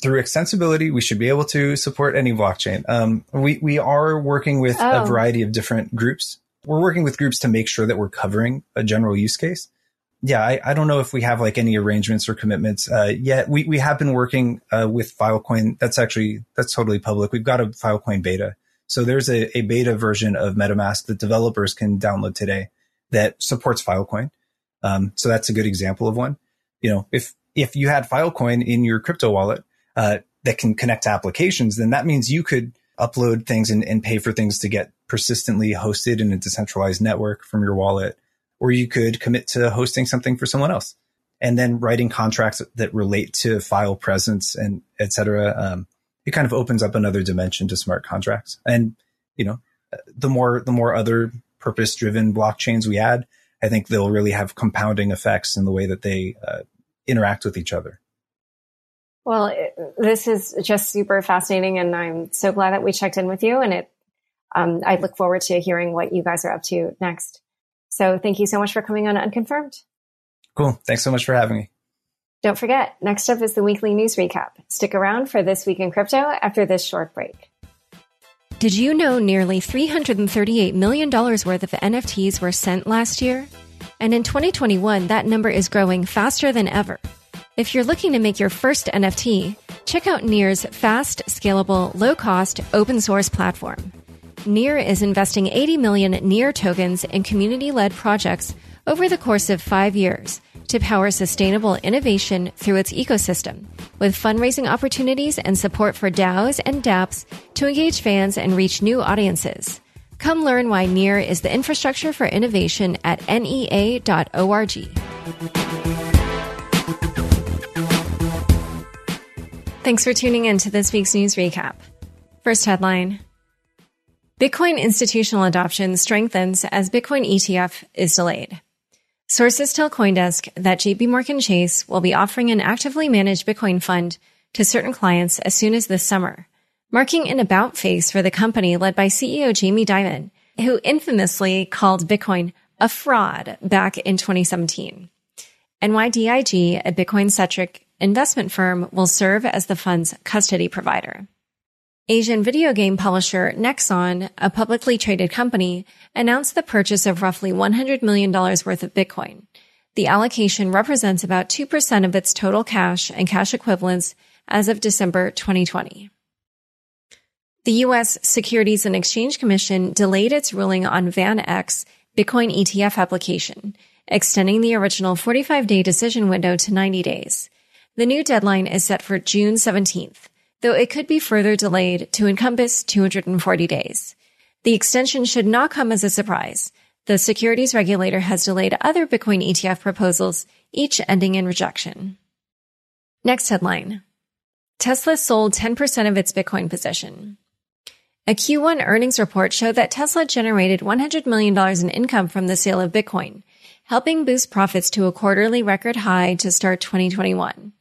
Through 0.00 0.22
extensibility, 0.22 0.92
we 0.92 1.00
should 1.00 1.18
be 1.18 1.28
able 1.28 1.44
to 1.46 1.74
support 1.74 2.14
any 2.14 2.32
blockchain. 2.32 2.84
Um, 2.88 3.24
we, 3.32 3.58
we 3.60 3.78
are 3.78 4.20
working 4.20 4.60
with 4.60 4.76
oh. 4.78 5.02
a 5.02 5.06
variety 5.06 5.42
of 5.42 5.50
different 5.50 5.94
groups. 5.94 6.38
We're 6.64 6.80
working 6.80 7.02
with 7.02 7.18
groups 7.18 7.40
to 7.40 7.48
make 7.48 7.68
sure 7.68 7.86
that 7.86 7.98
we're 7.98 8.08
covering 8.08 8.62
a 8.76 8.84
general 8.84 9.16
use 9.16 9.36
case. 9.36 9.68
Yeah, 10.22 10.40
I, 10.40 10.60
I 10.64 10.74
don't 10.74 10.86
know 10.86 11.00
if 11.00 11.12
we 11.12 11.22
have 11.22 11.40
like 11.40 11.58
any 11.58 11.76
arrangements 11.76 12.28
or 12.28 12.34
commitments 12.34 12.90
uh, 12.90 13.12
yet. 13.18 13.48
We, 13.48 13.64
we 13.64 13.78
have 13.80 13.98
been 13.98 14.12
working 14.12 14.60
uh, 14.70 14.88
with 14.88 15.16
Filecoin. 15.18 15.78
That's 15.80 15.98
actually, 15.98 16.44
that's 16.56 16.72
totally 16.72 17.00
public. 17.00 17.32
We've 17.32 17.42
got 17.42 17.60
a 17.60 17.66
Filecoin 17.66 18.22
beta. 18.22 18.54
So 18.86 19.02
there's 19.04 19.28
a, 19.28 19.56
a 19.56 19.62
beta 19.62 19.96
version 19.96 20.36
of 20.36 20.54
MetaMask 20.54 21.06
that 21.06 21.18
developers 21.18 21.74
can 21.74 21.98
download 21.98 22.34
today 22.34 22.68
that 23.10 23.42
supports 23.42 23.82
Filecoin. 23.82 24.30
Um, 24.82 25.12
so 25.16 25.28
that's 25.28 25.48
a 25.48 25.52
good 25.52 25.66
example 25.66 26.08
of 26.08 26.16
one. 26.16 26.36
You 26.80 26.90
know, 26.90 27.06
if 27.12 27.34
if 27.54 27.76
you 27.76 27.88
had 27.88 28.08
Filecoin 28.08 28.64
in 28.64 28.84
your 28.84 29.00
crypto 29.00 29.30
wallet 29.30 29.64
uh, 29.96 30.18
that 30.44 30.58
can 30.58 30.74
connect 30.74 31.04
to 31.04 31.10
applications, 31.10 31.76
then 31.76 31.90
that 31.90 32.06
means 32.06 32.30
you 32.30 32.42
could 32.42 32.72
upload 32.98 33.46
things 33.46 33.70
and, 33.70 33.84
and 33.84 34.02
pay 34.02 34.18
for 34.18 34.32
things 34.32 34.58
to 34.60 34.68
get 34.68 34.92
persistently 35.06 35.72
hosted 35.72 36.20
in 36.20 36.32
a 36.32 36.36
decentralized 36.36 37.00
network 37.00 37.44
from 37.44 37.62
your 37.62 37.74
wallet, 37.74 38.18
or 38.62 38.70
you 38.70 38.86
could 38.86 39.18
commit 39.18 39.48
to 39.48 39.70
hosting 39.70 40.06
something 40.06 40.36
for 40.36 40.46
someone 40.46 40.70
else 40.70 40.94
and 41.40 41.58
then 41.58 41.80
writing 41.80 42.08
contracts 42.08 42.62
that 42.76 42.94
relate 42.94 43.32
to 43.32 43.58
file 43.58 43.96
presence 43.96 44.54
and 44.54 44.82
et 45.00 45.12
cetera. 45.12 45.52
Um, 45.58 45.88
it 46.24 46.30
kind 46.30 46.46
of 46.46 46.52
opens 46.52 46.80
up 46.80 46.94
another 46.94 47.24
dimension 47.24 47.66
to 47.66 47.76
smart 47.76 48.06
contracts. 48.06 48.60
And 48.64 48.94
you 49.34 49.44
know, 49.44 49.58
the 50.06 50.28
more, 50.28 50.60
the 50.60 50.70
more 50.70 50.94
other 50.94 51.32
purpose 51.58 51.96
driven 51.96 52.32
blockchains 52.32 52.86
we 52.86 52.98
add, 52.98 53.26
I 53.60 53.68
think 53.68 53.88
they'll 53.88 54.10
really 54.10 54.30
have 54.30 54.54
compounding 54.54 55.10
effects 55.10 55.56
in 55.56 55.64
the 55.64 55.72
way 55.72 55.86
that 55.86 56.02
they 56.02 56.36
uh, 56.46 56.60
interact 57.08 57.44
with 57.44 57.56
each 57.56 57.72
other. 57.72 57.98
Well, 59.24 59.52
this 59.98 60.28
is 60.28 60.54
just 60.62 60.90
super 60.90 61.20
fascinating, 61.20 61.78
and 61.78 61.96
I'm 61.96 62.32
so 62.32 62.52
glad 62.52 62.72
that 62.72 62.82
we 62.84 62.92
checked 62.92 63.16
in 63.16 63.26
with 63.26 63.42
you. 63.42 63.60
And 63.60 63.72
it, 63.72 63.90
um, 64.54 64.82
I 64.86 64.96
look 64.96 65.16
forward 65.16 65.42
to 65.42 65.60
hearing 65.60 65.92
what 65.92 66.12
you 66.12 66.22
guys 66.22 66.44
are 66.44 66.52
up 66.52 66.62
to 66.64 66.96
next. 67.00 67.40
So, 67.92 68.18
thank 68.18 68.38
you 68.38 68.46
so 68.46 68.58
much 68.58 68.72
for 68.72 68.80
coming 68.80 69.06
on 69.06 69.18
Unconfirmed. 69.18 69.74
Cool. 70.56 70.80
Thanks 70.86 71.02
so 71.02 71.10
much 71.10 71.26
for 71.26 71.34
having 71.34 71.58
me. 71.58 71.70
Don't 72.42 72.56
forget, 72.56 72.96
next 73.02 73.28
up 73.28 73.42
is 73.42 73.52
the 73.52 73.62
weekly 73.62 73.94
news 73.94 74.16
recap. 74.16 74.52
Stick 74.68 74.94
around 74.94 75.30
for 75.30 75.42
this 75.42 75.66
week 75.66 75.78
in 75.78 75.90
crypto 75.90 76.16
after 76.16 76.64
this 76.64 76.82
short 76.82 77.12
break. 77.12 77.50
Did 78.58 78.72
you 78.74 78.94
know 78.94 79.18
nearly 79.18 79.60
$338 79.60 80.72
million 80.72 81.10
worth 81.10 81.62
of 81.62 81.70
NFTs 81.70 82.40
were 82.40 82.50
sent 82.50 82.86
last 82.86 83.20
year? 83.20 83.46
And 84.00 84.14
in 84.14 84.22
2021, 84.22 85.08
that 85.08 85.26
number 85.26 85.50
is 85.50 85.68
growing 85.68 86.06
faster 86.06 86.50
than 86.50 86.68
ever. 86.68 86.98
If 87.58 87.74
you're 87.74 87.84
looking 87.84 88.12
to 88.12 88.18
make 88.18 88.40
your 88.40 88.50
first 88.50 88.86
NFT, 88.86 89.56
check 89.84 90.06
out 90.06 90.24
Near's 90.24 90.64
fast, 90.64 91.22
scalable, 91.26 91.94
low 91.94 92.14
cost, 92.14 92.60
open 92.72 93.02
source 93.02 93.28
platform. 93.28 93.92
Near 94.46 94.76
is 94.76 95.02
investing 95.02 95.46
80 95.46 95.76
million 95.76 96.12
Near 96.12 96.52
tokens 96.52 97.04
in 97.04 97.22
community 97.22 97.70
led 97.70 97.92
projects 97.92 98.54
over 98.86 99.08
the 99.08 99.18
course 99.18 99.50
of 99.50 99.62
five 99.62 99.94
years 99.94 100.40
to 100.68 100.80
power 100.80 101.10
sustainable 101.10 101.76
innovation 101.76 102.50
through 102.56 102.76
its 102.76 102.92
ecosystem, 102.92 103.66
with 103.98 104.16
fundraising 104.16 104.68
opportunities 104.68 105.38
and 105.38 105.56
support 105.56 105.94
for 105.94 106.10
DAOs 106.10 106.60
and 106.66 106.82
dApps 106.82 107.24
to 107.54 107.68
engage 107.68 108.00
fans 108.00 108.36
and 108.36 108.56
reach 108.56 108.82
new 108.82 109.00
audiences. 109.00 109.80
Come 110.18 110.44
learn 110.44 110.68
why 110.68 110.86
Near 110.86 111.18
is 111.18 111.42
the 111.42 111.52
infrastructure 111.52 112.12
for 112.12 112.26
innovation 112.26 112.96
at 113.04 113.26
near.org. 113.28 114.72
Thanks 119.84 120.04
for 120.04 120.14
tuning 120.14 120.46
in 120.46 120.58
to 120.58 120.70
this 120.70 120.92
week's 120.92 121.14
news 121.14 121.34
recap. 121.36 121.74
First 122.42 122.64
headline 122.64 123.20
Bitcoin 124.40 124.80
institutional 124.80 125.44
adoption 125.44 125.96
strengthens 125.96 126.64
as 126.64 126.90
Bitcoin 126.90 127.28
ETF 127.28 127.84
is 127.94 128.16
delayed. 128.16 128.60
Sources 129.28 129.72
tell 129.72 129.88
Coindesk 129.88 130.52
that 130.54 130.80
JP 130.80 131.08
Morgan 131.08 131.38
Chase 131.38 131.86
will 131.86 132.00
be 132.00 132.12
offering 132.12 132.50
an 132.50 132.60
actively 132.60 133.08
managed 133.08 133.46
Bitcoin 133.46 133.82
fund 133.82 134.18
to 134.54 134.64
certain 134.64 134.92
clients 134.92 135.38
as 135.38 135.54
soon 135.54 135.74
as 135.74 135.86
this 135.86 136.02
summer, 136.02 136.48
marking 136.90 137.28
an 137.28 137.40
about 137.40 137.76
face 137.76 138.10
for 138.10 138.20
the 138.20 138.30
company 138.30 138.76
led 138.76 138.96
by 138.96 139.06
CEO 139.06 139.54
Jamie 139.54 139.86
Dimon, 139.86 140.30
who 140.58 140.80
infamously 140.82 141.64
called 141.64 142.08
Bitcoin 142.08 142.52
a 142.80 142.88
fraud 142.88 143.58
back 143.62 143.96
in 143.98 144.16
2017. 144.16 145.08
NYDIG, 145.82 146.82
a 146.84 146.92
Bitcoin 146.92 147.30
centric 147.30 147.86
investment 148.00 148.50
firm 148.50 148.88
will 148.92 149.06
serve 149.06 149.46
as 149.46 149.66
the 149.66 149.76
fund's 149.76 150.14
custody 150.24 150.68
provider. 150.68 151.28
Asian 152.08 152.42
video 152.42 152.72
game 152.72 152.96
publisher 152.96 153.54
Nexon, 153.56 154.28
a 154.36 154.50
publicly 154.50 154.98
traded 154.98 155.30
company, 155.30 155.86
announced 156.16 156.56
the 156.56 156.62
purchase 156.62 157.06
of 157.06 157.22
roughly 157.22 157.52
$100 157.52 158.02
million 158.02 158.32
worth 158.32 158.82
of 158.82 158.92
Bitcoin. 158.92 159.46
The 159.94 160.08
allocation 160.08 160.72
represents 160.72 161.22
about 161.22 161.48
2% 161.48 162.04
of 162.04 162.16
its 162.16 162.34
total 162.34 162.64
cash 162.64 163.12
and 163.14 163.28
cash 163.28 163.54
equivalents 163.54 164.16
as 164.48 164.68
of 164.68 164.80
December 164.80 165.30
2020. 165.30 166.10
The 167.64 167.72
U.S. 167.72 168.18
Securities 168.22 168.84
and 168.84 168.96
Exchange 168.96 169.38
Commission 169.38 169.92
delayed 169.92 170.32
its 170.32 170.52
ruling 170.52 170.84
on 170.84 171.12
VanEck's 171.12 171.84
Bitcoin 172.18 172.52
ETF 172.52 172.98
application, 172.98 173.76
extending 174.08 174.60
the 174.60 174.74
original 174.74 175.14
45 175.14 175.68
day 175.68 175.84
decision 175.84 176.28
window 176.28 176.56
to 176.56 176.74
90 176.74 177.00
days. 177.04 177.48
The 177.94 178.06
new 178.06 178.24
deadline 178.24 178.66
is 178.66 178.84
set 178.84 179.02
for 179.02 179.20
June 179.20 179.54
17th, 179.54 180.26
though 180.62 180.72
it 180.72 180.90
could 180.90 181.06
be 181.06 181.18
further 181.18 181.54
delayed 181.56 182.10
to 182.12 182.26
encompass 182.26 182.82
240 182.84 183.66
days. 183.66 184.16
The 184.62 184.74
extension 184.74 185.24
should 185.24 185.46
not 185.46 185.70
come 185.70 185.92
as 185.92 186.04
a 186.04 186.10
surprise. 186.10 186.72
The 187.06 187.18
securities 187.18 187.74
regulator 187.74 188.20
has 188.20 188.44
delayed 188.44 188.76
other 188.80 189.06
Bitcoin 189.06 189.44
ETF 189.44 189.80
proposals, 189.80 190.46
each 190.72 191.00
ending 191.08 191.34
in 191.34 191.46
rejection. 191.46 192.16
Next 193.24 193.48
headline. 193.48 194.02
Tesla 194.78 195.16
sold 195.16 195.52
10% 195.52 196.08
of 196.08 196.16
its 196.16 196.32
Bitcoin 196.32 196.70
position. 196.70 197.38
A 198.28 198.34
Q1 198.36 198.86
earnings 198.86 199.18
report 199.18 199.52
showed 199.52 199.74
that 199.74 199.90
Tesla 199.90 200.24
generated 200.24 200.78
$100 200.78 201.26
million 201.26 201.58
in 201.58 201.90
income 201.90 202.28
from 202.28 202.46
the 202.46 202.54
sale 202.54 202.80
of 202.80 202.92
Bitcoin, 202.92 203.42
helping 203.84 204.24
boost 204.24 204.52
profits 204.52 204.90
to 204.90 205.06
a 205.06 205.12
quarterly 205.12 205.60
record 205.60 205.96
high 205.96 206.34
to 206.36 206.52
start 206.52 206.80
2021. 206.80 207.72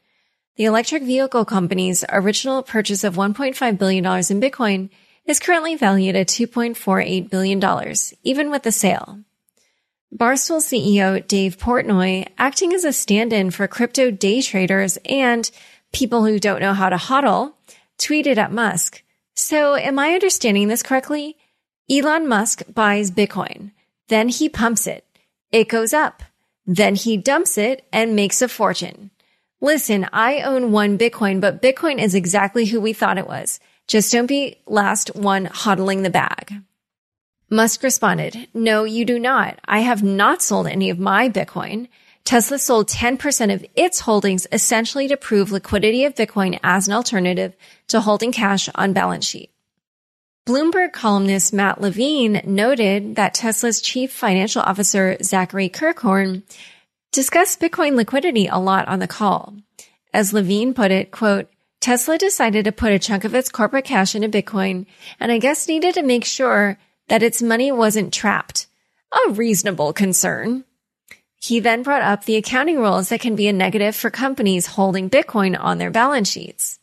The 0.58 0.66
electric 0.66 1.04
vehicle 1.04 1.46
company's 1.46 2.04
original 2.10 2.62
purchase 2.62 3.04
of 3.04 3.16
$1.5 3.16 3.78
billion 3.78 4.06
in 4.06 4.42
Bitcoin 4.42 4.90
is 5.26 5.40
currently 5.40 5.76
valued 5.76 6.16
at 6.16 6.28
$2.48 6.28 7.30
billion, 7.30 7.96
even 8.24 8.52
with 8.52 8.64
the 8.64 8.72
sale. 8.72 9.20
Barstool 10.14 10.60
CEO 10.60 11.26
Dave 11.26 11.58
Portnoy, 11.58 12.28
acting 12.38 12.74
as 12.74 12.84
a 12.84 12.92
stand-in 12.92 13.50
for 13.50 13.68
crypto 13.68 14.12
day 14.12 14.42
traders 14.42 14.98
and 15.06 15.50
people 15.94 16.26
who 16.26 16.38
don't 16.38 16.60
know 16.60 16.74
how 16.74 16.90
to 16.90 16.98
hodl, 16.98 17.54
tweeted 17.98 18.38
at 18.38 18.52
Musk. 18.52 19.04
So 19.36 19.76
am 19.76 19.98
I 19.98 20.10
understanding 20.10 20.68
this 20.68 20.84
correctly? 20.84 21.38
Elon 21.90 22.28
Musk 22.28 22.64
buys 22.74 23.10
Bitcoin. 23.10 23.72
Then 24.10 24.28
he 24.28 24.50
pumps 24.50 24.86
it. 24.86 25.06
It 25.52 25.70
goes 25.70 25.94
up. 25.94 26.24
Then 26.66 26.96
he 26.96 27.16
dumps 27.16 27.58
it 27.58 27.86
and 27.94 28.16
makes 28.16 28.42
a 28.42 28.50
fortune. 28.50 29.12
Listen, 29.64 30.08
I 30.12 30.42
own 30.42 30.72
one 30.72 30.98
Bitcoin, 30.98 31.40
but 31.40 31.62
Bitcoin 31.62 32.02
is 32.02 32.16
exactly 32.16 32.66
who 32.66 32.82
we 32.82 32.94
thought 32.94 33.20
it 33.20 33.28
was. 33.28 33.60
Just 33.88 34.12
don't 34.12 34.26
be 34.26 34.58
last 34.66 35.16
one 35.16 35.46
hodling 35.46 36.02
the 36.02 36.10
bag. 36.10 36.64
Musk 37.50 37.84
responded, 37.84 38.48
no, 38.56 38.86
you 38.86 39.06
do 39.06 39.20
not. 39.20 39.60
I 39.66 39.82
have 39.82 40.02
not 40.02 40.42
sold 40.42 40.66
any 40.66 40.90
of 40.90 40.98
my 40.98 41.30
Bitcoin. 41.30 41.90
Tesla 42.24 42.58
sold 42.58 42.88
10% 42.88 43.54
of 43.54 43.66
its 43.76 44.00
holdings 44.00 44.48
essentially 44.52 45.08
to 45.10 45.18
prove 45.18 45.52
liquidity 45.52 46.06
of 46.06 46.16
Bitcoin 46.16 46.60
as 46.64 46.88
an 46.88 46.94
alternative 46.94 47.56
to 47.88 48.02
holding 48.02 48.32
cash 48.32 48.68
on 48.74 48.94
balance 48.94 49.28
sheet. 49.28 49.52
Bloomberg 50.48 50.92
columnist 50.92 51.54
Matt 51.54 51.82
Levine 51.82 52.42
noted 52.46 53.16
that 53.16 53.36
Tesla's 53.36 53.80
chief 53.80 54.12
financial 54.12 54.62
officer, 54.64 55.18
Zachary 55.22 55.70
Kirkhorn, 55.70 56.44
discussed 57.12 57.60
Bitcoin 57.60 57.96
liquidity 57.96 58.48
a 58.48 58.58
lot 58.58 58.88
on 58.88 59.00
the 59.00 59.08
call. 59.08 59.56
As 60.14 60.34
Levine 60.34 60.74
put 60.74 60.92
it, 60.92 61.12
quote, 61.12 61.50
Tesla 61.80 62.18
decided 62.18 62.66
to 62.66 62.72
put 62.72 62.94
a 62.94 63.00
chunk 63.00 63.24
of 63.24 63.34
its 63.34 63.50
corporate 63.50 63.86
cash 63.86 64.16
into 64.16 64.30
Bitcoin 64.30 64.86
and 65.20 65.32
I 65.32 65.40
guess 65.40 65.68
needed 65.68 65.96
to 65.96 66.04
make 66.04 66.26
sure 66.26 66.78
that 67.08 67.24
its 67.24 67.42
money 67.42 67.72
wasn't 67.72 68.14
trapped. 68.14 68.68
A 69.28 69.32
reasonable 69.32 69.92
concern. 69.92 70.64
He 71.42 71.60
then 71.60 71.84
brought 71.84 72.04
up 72.04 72.24
the 72.24 72.36
accounting 72.36 72.78
rules 72.78 73.10
that 73.10 73.20
can 73.20 73.36
be 73.36 73.48
a 73.48 73.54
negative 73.54 73.96
for 73.96 74.10
companies 74.10 74.68
holding 74.68 75.10
Bitcoin 75.10 75.60
on 75.60 75.80
their 75.80 75.92
balance 75.92 76.30
sheets. 76.30 76.80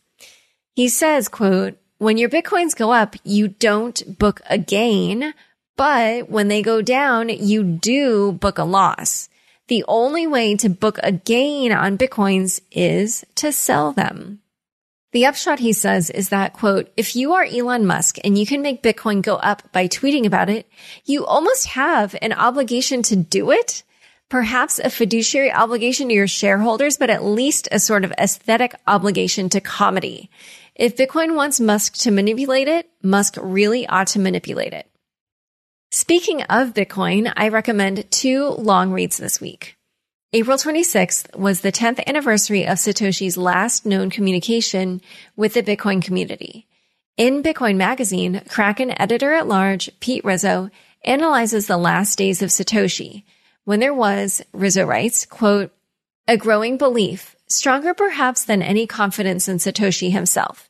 He 0.75 0.89
says, 0.89 1.29
quote, 1.29 1.77
when 1.97 2.17
your 2.17 2.29
Bitcoins 2.29 2.75
go 2.75 2.91
up, 2.91 3.15
you 3.23 3.47
don't 3.47 4.19
book 4.19 4.41
a 4.49 4.57
gain, 4.57 5.33
but 5.75 6.29
when 6.29 6.49
they 6.49 6.61
go 6.61 6.81
down, 6.81 7.29
you 7.29 7.63
do 7.63 8.33
book 8.33 8.57
a 8.57 8.63
loss 8.63 9.29
the 9.69 9.85
only 9.87 10.27
way 10.27 10.55
to 10.57 10.69
book 10.69 10.99
a 11.01 11.11
gain 11.11 11.71
on 11.71 11.97
Bitcoins 11.97 12.59
is 12.71 13.25
to 13.35 13.51
sell 13.51 13.93
them. 13.93 14.39
The 15.11 15.25
upshot, 15.25 15.59
he 15.59 15.73
says, 15.73 16.09
is 16.09 16.29
that, 16.29 16.53
quote, 16.53 16.91
if 16.97 17.15
you 17.15 17.33
are 17.33 17.43
Elon 17.43 17.85
Musk 17.87 18.17
and 18.23 18.37
you 18.37 18.45
can 18.45 18.61
make 18.61 18.83
Bitcoin 18.83 19.21
go 19.21 19.35
up 19.35 19.71
by 19.71 19.87
tweeting 19.87 20.25
about 20.25 20.49
it, 20.49 20.67
you 21.05 21.25
almost 21.25 21.67
have 21.67 22.15
an 22.21 22.33
obligation 22.33 23.01
to 23.03 23.15
do 23.15 23.51
it. 23.51 23.83
Perhaps 24.29 24.77
a 24.77 24.91
fiduciary 24.91 25.51
obligation 25.51 26.09
to 26.09 26.13
your 26.13 26.27
shareholders, 26.27 26.97
but 26.97 27.09
at 27.09 27.23
least 27.23 27.67
a 27.71 27.79
sort 27.79 28.03
of 28.03 28.13
aesthetic 28.19 28.75
obligation 28.85 29.49
to 29.49 29.61
comedy. 29.61 30.29
If 30.75 30.95
Bitcoin 30.95 31.35
wants 31.35 31.59
Musk 31.59 31.95
to 31.97 32.11
manipulate 32.11 32.67
it, 32.67 32.89
Musk 33.01 33.35
really 33.41 33.87
ought 33.87 34.07
to 34.07 34.19
manipulate 34.19 34.73
it. 34.73 34.88
Speaking 35.91 36.43
of 36.43 36.75
Bitcoin, 36.75 37.33
I 37.35 37.47
recommend 37.47 38.11
two 38.11 38.49
long 38.49 38.91
reads 38.91 39.17
this 39.17 39.41
week. 39.41 39.75
April 40.33 40.55
26th 40.55 41.35
was 41.35 41.61
the 41.61 41.71
10th 41.71 42.05
anniversary 42.05 42.67
of 42.67 42.77
Satoshi's 42.77 43.37
last 43.37 43.87
known 43.87 44.11
communication 44.11 45.01
with 45.35 45.55
the 45.55 45.63
Bitcoin 45.63 45.99
community. 45.99 46.67
In 47.17 47.41
Bitcoin 47.41 47.75
magazine, 47.75 48.43
Kraken 48.47 49.01
editor 49.01 49.33
at 49.33 49.47
large, 49.47 49.89
Pete 49.99 50.23
Rizzo, 50.23 50.69
analyzes 51.03 51.65
the 51.65 51.75
last 51.75 52.19
days 52.19 52.43
of 52.43 52.51
Satoshi 52.51 53.23
when 53.63 53.79
there 53.79 53.93
was, 53.93 54.43
Rizzo 54.53 54.85
writes, 54.85 55.25
quote, 55.25 55.71
a 56.27 56.37
growing 56.37 56.77
belief, 56.77 57.35
stronger 57.47 57.95
perhaps 57.95 58.43
than 58.43 58.61
any 58.61 58.85
confidence 58.85 59.47
in 59.47 59.57
Satoshi 59.57 60.11
himself, 60.11 60.69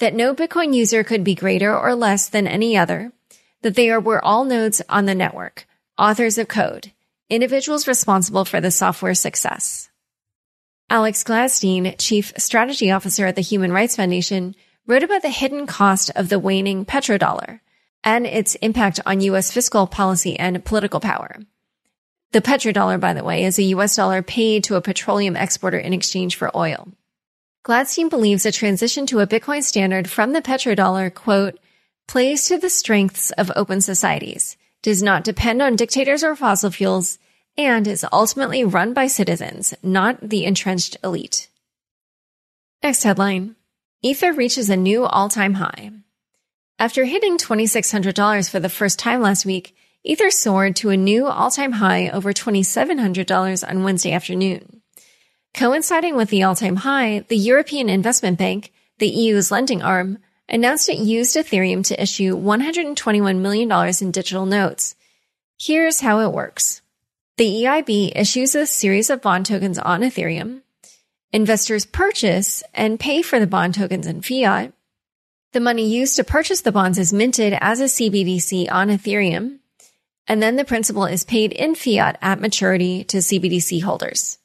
that 0.00 0.14
no 0.14 0.34
Bitcoin 0.34 0.74
user 0.74 1.04
could 1.04 1.22
be 1.22 1.36
greater 1.36 1.72
or 1.72 1.94
less 1.94 2.28
than 2.28 2.48
any 2.48 2.76
other, 2.76 3.12
that 3.62 3.74
they 3.74 3.90
are 3.90 4.00
were 4.00 4.24
all 4.24 4.44
nodes 4.44 4.82
on 4.88 5.06
the 5.06 5.14
network, 5.14 5.66
authors 5.98 6.38
of 6.38 6.48
code, 6.48 6.92
individuals 7.28 7.88
responsible 7.88 8.44
for 8.44 8.60
the 8.60 8.70
software 8.70 9.14
success. 9.14 9.90
Alex 10.88 11.24
Gladstein, 11.24 11.96
Chief 11.98 12.32
Strategy 12.36 12.90
Officer 12.90 13.26
at 13.26 13.34
the 13.34 13.42
Human 13.42 13.72
Rights 13.72 13.96
Foundation, 13.96 14.54
wrote 14.86 15.02
about 15.02 15.22
the 15.22 15.30
hidden 15.30 15.66
cost 15.66 16.10
of 16.14 16.28
the 16.28 16.38
waning 16.38 16.84
petrodollar 16.84 17.60
and 18.04 18.24
its 18.24 18.54
impact 18.56 19.00
on 19.04 19.20
U.S. 19.20 19.50
fiscal 19.50 19.88
policy 19.88 20.38
and 20.38 20.64
political 20.64 21.00
power. 21.00 21.40
The 22.32 22.40
petrodollar, 22.40 23.00
by 23.00 23.14
the 23.14 23.24
way, 23.24 23.44
is 23.44 23.58
a 23.58 23.64
U.S. 23.64 23.96
dollar 23.96 24.22
paid 24.22 24.62
to 24.64 24.76
a 24.76 24.80
petroleum 24.80 25.34
exporter 25.36 25.78
in 25.78 25.92
exchange 25.92 26.36
for 26.36 26.56
oil. 26.56 26.88
Gladstein 27.64 28.08
believes 28.08 28.46
a 28.46 28.52
transition 28.52 29.06
to 29.06 29.18
a 29.18 29.26
Bitcoin 29.26 29.64
standard 29.64 30.08
from 30.08 30.32
the 30.32 30.42
petrodollar, 30.42 31.12
quote, 31.12 31.58
plays 32.06 32.46
to 32.46 32.58
the 32.58 32.70
strengths 32.70 33.30
of 33.32 33.50
open 33.56 33.80
societies, 33.80 34.56
does 34.82 35.02
not 35.02 35.24
depend 35.24 35.60
on 35.60 35.76
dictators 35.76 36.22
or 36.22 36.36
fossil 36.36 36.70
fuels, 36.70 37.18
and 37.58 37.86
is 37.86 38.06
ultimately 38.12 38.64
run 38.64 38.92
by 38.92 39.06
citizens, 39.06 39.74
not 39.82 40.20
the 40.20 40.44
entrenched 40.44 40.96
elite. 41.02 41.48
Next 42.82 43.02
headline. 43.02 43.56
Ether 44.02 44.32
reaches 44.32 44.70
a 44.70 44.76
new 44.76 45.04
all-time 45.04 45.54
high. 45.54 45.90
After 46.78 47.06
hitting 47.06 47.38
$2,600 47.38 48.50
for 48.50 48.60
the 48.60 48.68
first 48.68 48.98
time 48.98 49.22
last 49.22 49.46
week, 49.46 49.74
Ether 50.04 50.30
soared 50.30 50.76
to 50.76 50.90
a 50.90 50.96
new 50.96 51.26
all-time 51.26 51.72
high 51.72 52.10
over 52.10 52.32
$2,700 52.32 53.68
on 53.68 53.82
Wednesday 53.82 54.12
afternoon. 54.12 54.82
Coinciding 55.54 56.14
with 56.14 56.28
the 56.28 56.42
all-time 56.42 56.76
high, 56.76 57.24
the 57.28 57.36
European 57.36 57.88
Investment 57.88 58.38
Bank, 58.38 58.72
the 58.98 59.08
EU's 59.08 59.50
lending 59.50 59.82
arm, 59.82 60.18
announced 60.48 60.88
it 60.88 60.98
used 60.98 61.36
Ethereum 61.36 61.84
to 61.84 62.02
issue 62.02 62.36
$121 62.36 63.38
million 63.38 63.94
in 64.00 64.10
digital 64.10 64.46
notes. 64.46 64.94
Here's 65.58 66.00
how 66.00 66.20
it 66.20 66.32
works. 66.32 66.82
The 67.36 67.64
EIB 67.64 68.12
issues 68.14 68.54
a 68.54 68.66
series 68.66 69.10
of 69.10 69.22
bond 69.22 69.46
tokens 69.46 69.78
on 69.78 70.00
Ethereum. 70.00 70.62
Investors 71.32 71.84
purchase 71.84 72.62
and 72.72 73.00
pay 73.00 73.22
for 73.22 73.38
the 73.38 73.46
bond 73.46 73.74
tokens 73.74 74.06
in 74.06 74.22
fiat. 74.22 74.72
The 75.52 75.60
money 75.60 75.88
used 75.88 76.16
to 76.16 76.24
purchase 76.24 76.62
the 76.62 76.72
bonds 76.72 76.98
is 76.98 77.12
minted 77.12 77.56
as 77.60 77.80
a 77.80 77.84
CBDC 77.84 78.70
on 78.70 78.88
Ethereum. 78.88 79.58
And 80.28 80.42
then 80.42 80.56
the 80.56 80.64
principal 80.64 81.04
is 81.04 81.24
paid 81.24 81.52
in 81.52 81.74
fiat 81.74 82.18
at 82.20 82.40
maturity 82.40 83.04
to 83.04 83.18
CBDC 83.18 83.82
holders. 83.82 84.38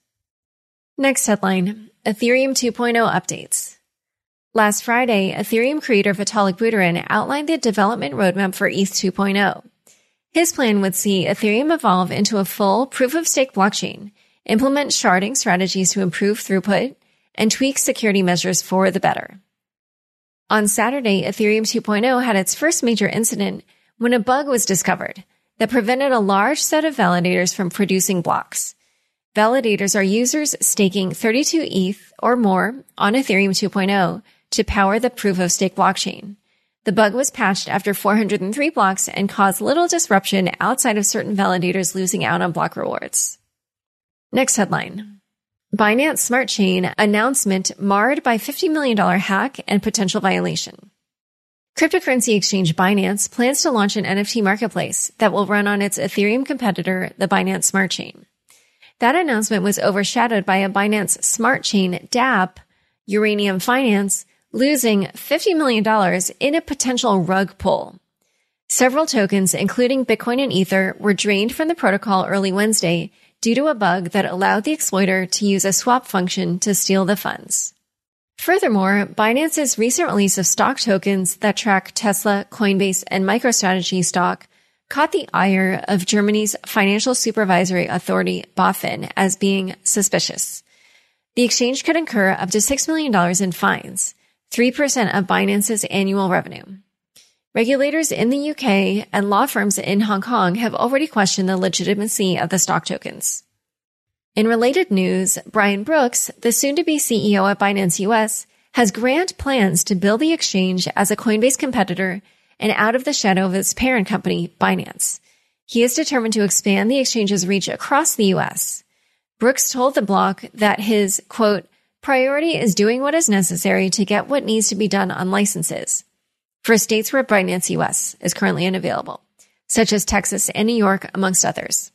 Next 0.97 1.25
headline 1.25 1.89
Ethereum 2.05 2.51
2.0 2.51 3.11
updates. 3.11 3.70
Last 4.53 4.83
Friday, 4.83 5.31
Ethereum 5.31 5.81
creator 5.81 6.13
Vitalik 6.13 6.57
Buterin 6.57 7.05
outlined 7.09 7.47
the 7.47 7.57
development 7.57 8.15
roadmap 8.15 8.53
for 8.53 8.67
ETH 8.67 8.91
2.0. 8.91 9.63
His 10.33 10.51
plan 10.51 10.81
would 10.81 10.93
see 10.93 11.25
Ethereum 11.25 11.73
evolve 11.73 12.11
into 12.11 12.37
a 12.37 12.43
full 12.43 12.85
proof 12.85 13.15
of 13.15 13.29
stake 13.29 13.53
blockchain, 13.53 14.11
implement 14.45 14.91
sharding 14.91 15.37
strategies 15.37 15.93
to 15.93 16.01
improve 16.01 16.37
throughput, 16.37 16.97
and 17.33 17.49
tweak 17.49 17.77
security 17.77 18.21
measures 18.21 18.61
for 18.61 18.91
the 18.91 18.99
better. 18.99 19.39
On 20.49 20.67
Saturday, 20.67 21.21
Ethereum 21.21 21.61
2.0 21.61 22.21
had 22.21 22.35
its 22.35 22.53
first 22.53 22.83
major 22.83 23.07
incident 23.07 23.63
when 23.99 24.11
a 24.11 24.19
bug 24.19 24.49
was 24.49 24.65
discovered 24.65 25.23
that 25.59 25.69
prevented 25.69 26.11
a 26.11 26.19
large 26.19 26.61
set 26.61 26.83
of 26.83 26.97
validators 26.97 27.55
from 27.55 27.69
producing 27.69 28.21
blocks. 28.21 28.75
Validators 29.33 29.95
are 29.97 30.03
users 30.03 30.57
staking 30.59 31.11
32 31.13 31.65
ETH 31.71 32.11
or 32.21 32.35
more 32.35 32.83
on 32.97 33.13
Ethereum 33.13 33.51
2.0 33.51 34.21
to 34.51 34.63
power 34.63 34.99
the 34.99 35.09
proof 35.09 35.39
of 35.39 35.51
stake 35.51 35.75
blockchain. 35.75 36.35
The 36.83 36.91
bug 36.91 37.13
was 37.13 37.29
patched 37.29 37.69
after 37.69 37.93
403 37.93 38.69
blocks 38.71 39.07
and 39.07 39.29
caused 39.29 39.61
little 39.61 39.87
disruption 39.87 40.49
outside 40.59 40.97
of 40.97 41.05
certain 41.05 41.35
validators 41.35 41.93
losing 41.93 42.23
out 42.23 42.41
on 42.41 42.51
block 42.51 42.75
rewards. 42.75 43.37
Next 44.31 44.55
headline. 44.55 45.19
Binance 45.75 46.19
Smart 46.19 46.49
Chain 46.49 46.91
announcement 46.97 47.79
marred 47.79 48.23
by 48.23 48.37
$50 48.37 48.71
million 48.71 48.97
hack 48.97 49.59
and 49.67 49.81
potential 49.81 50.19
violation. 50.19 50.91
Cryptocurrency 51.77 52.35
exchange 52.35 52.75
Binance 52.75 53.31
plans 53.31 53.61
to 53.61 53.71
launch 53.71 53.95
an 53.95 54.03
NFT 54.03 54.43
marketplace 54.43 55.11
that 55.19 55.31
will 55.31 55.45
run 55.45 55.67
on 55.67 55.81
its 55.81 55.97
Ethereum 55.97 56.45
competitor, 56.45 57.11
the 57.17 57.27
Binance 57.27 57.65
Smart 57.65 57.91
Chain. 57.91 58.25
That 58.99 59.15
announcement 59.15 59.63
was 59.63 59.79
overshadowed 59.79 60.45
by 60.45 60.57
a 60.57 60.69
Binance 60.69 61.23
Smart 61.23 61.63
Chain 61.63 62.07
DApp, 62.11 62.57
Uranium 63.05 63.59
Finance, 63.59 64.25
losing 64.51 65.03
$50 65.03 65.55
million 65.55 66.21
in 66.39 66.55
a 66.55 66.61
potential 66.61 67.21
rug 67.21 67.57
pull. 67.57 67.95
Several 68.69 69.05
tokens, 69.05 69.53
including 69.53 70.05
Bitcoin 70.05 70.41
and 70.41 70.53
Ether, 70.53 70.95
were 70.99 71.13
drained 71.13 71.53
from 71.53 71.67
the 71.67 71.75
protocol 71.75 72.25
early 72.25 72.51
Wednesday 72.51 73.11
due 73.41 73.55
to 73.55 73.67
a 73.67 73.75
bug 73.75 74.11
that 74.11 74.25
allowed 74.25 74.63
the 74.63 74.71
exploiter 74.71 75.25
to 75.25 75.45
use 75.45 75.65
a 75.65 75.73
swap 75.73 76.05
function 76.05 76.59
to 76.59 76.75
steal 76.75 77.05
the 77.05 77.17
funds. 77.17 77.73
Furthermore, 78.37 79.05
Binance's 79.05 79.77
recent 79.77 80.09
release 80.09 80.37
of 80.37 80.47
stock 80.47 80.79
tokens 80.79 81.35
that 81.37 81.57
track 81.57 81.91
Tesla, 81.93 82.45
Coinbase, 82.49 83.03
and 83.07 83.25
MicroStrategy 83.25 84.03
stock 84.03 84.47
caught 84.89 85.11
the 85.11 85.29
ire 85.33 85.83
of 85.87 86.05
Germany's 86.05 86.55
Financial 86.65 87.13
Supervisory 87.13 87.87
Authority, 87.87 88.45
BaFin, 88.57 89.11
as 89.15 89.35
being 89.35 89.75
suspicious. 89.83 90.63
The 91.35 91.43
exchange 91.43 91.83
could 91.83 91.95
incur 91.95 92.31
up 92.31 92.49
to 92.51 92.57
$6 92.57 92.87
million 92.87 93.43
in 93.43 93.51
fines, 93.51 94.15
3% 94.51 95.17
of 95.17 95.27
Binance's 95.27 95.85
annual 95.85 96.29
revenue. 96.29 96.63
Regulators 97.55 98.11
in 98.11 98.29
the 98.29 98.51
UK 98.51 99.07
and 99.13 99.29
law 99.29 99.45
firms 99.45 99.77
in 99.77 100.01
Hong 100.01 100.21
Kong 100.21 100.55
have 100.55 100.75
already 100.75 101.07
questioned 101.07 101.47
the 101.47 101.57
legitimacy 101.57 102.37
of 102.37 102.49
the 102.49 102.59
stock 102.59 102.85
tokens. 102.85 103.43
In 104.35 104.47
related 104.47 104.91
news, 104.91 105.37
Brian 105.49 105.83
Brooks, 105.83 106.31
the 106.41 106.51
soon 106.51 106.75
to 106.77 106.83
be 106.83 106.97
CEO 106.97 107.49
at 107.49 107.59
Binance 107.59 107.99
US, 107.99 108.45
has 108.73 108.91
grand 108.91 109.37
plans 109.37 109.83
to 109.85 109.95
build 109.95 110.21
the 110.21 110.33
exchange 110.33 110.87
as 110.95 111.11
a 111.11 111.17
Coinbase 111.17 111.57
competitor 111.57 112.21
and 112.59 112.71
out 112.75 112.95
of 112.95 113.03
the 113.03 113.13
shadow 113.13 113.45
of 113.45 113.55
its 113.55 113.73
parent 113.73 114.07
company, 114.07 114.53
Binance. 114.59 115.19
He 115.65 115.83
is 115.83 115.93
determined 115.93 116.33
to 116.33 116.43
expand 116.43 116.91
the 116.91 116.99
exchange's 116.99 117.47
reach 117.47 117.67
across 117.67 118.15
the 118.15 118.33
US. 118.35 118.83
Brooks 119.39 119.71
told 119.71 119.95
the 119.95 120.01
block 120.01 120.43
that 120.53 120.79
his, 120.79 121.21
quote, 121.27 121.67
Priority 122.01 122.57
is 122.57 122.73
doing 122.73 123.01
what 123.01 123.13
is 123.13 123.29
necessary 123.29 123.91
to 123.91 124.05
get 124.05 124.27
what 124.27 124.43
needs 124.43 124.69
to 124.69 124.75
be 124.75 124.87
done 124.87 125.11
on 125.11 125.29
licenses 125.29 126.03
for 126.63 126.75
states 126.79 127.13
where 127.13 127.23
Binance 127.23 127.69
US 127.69 128.15
is 128.19 128.33
currently 128.33 128.65
unavailable, 128.65 129.21
such 129.67 129.93
as 129.93 130.03
Texas 130.03 130.49
and 130.49 130.65
New 130.65 130.75
York, 130.75 131.11
amongst 131.13 131.45
others. 131.45 131.91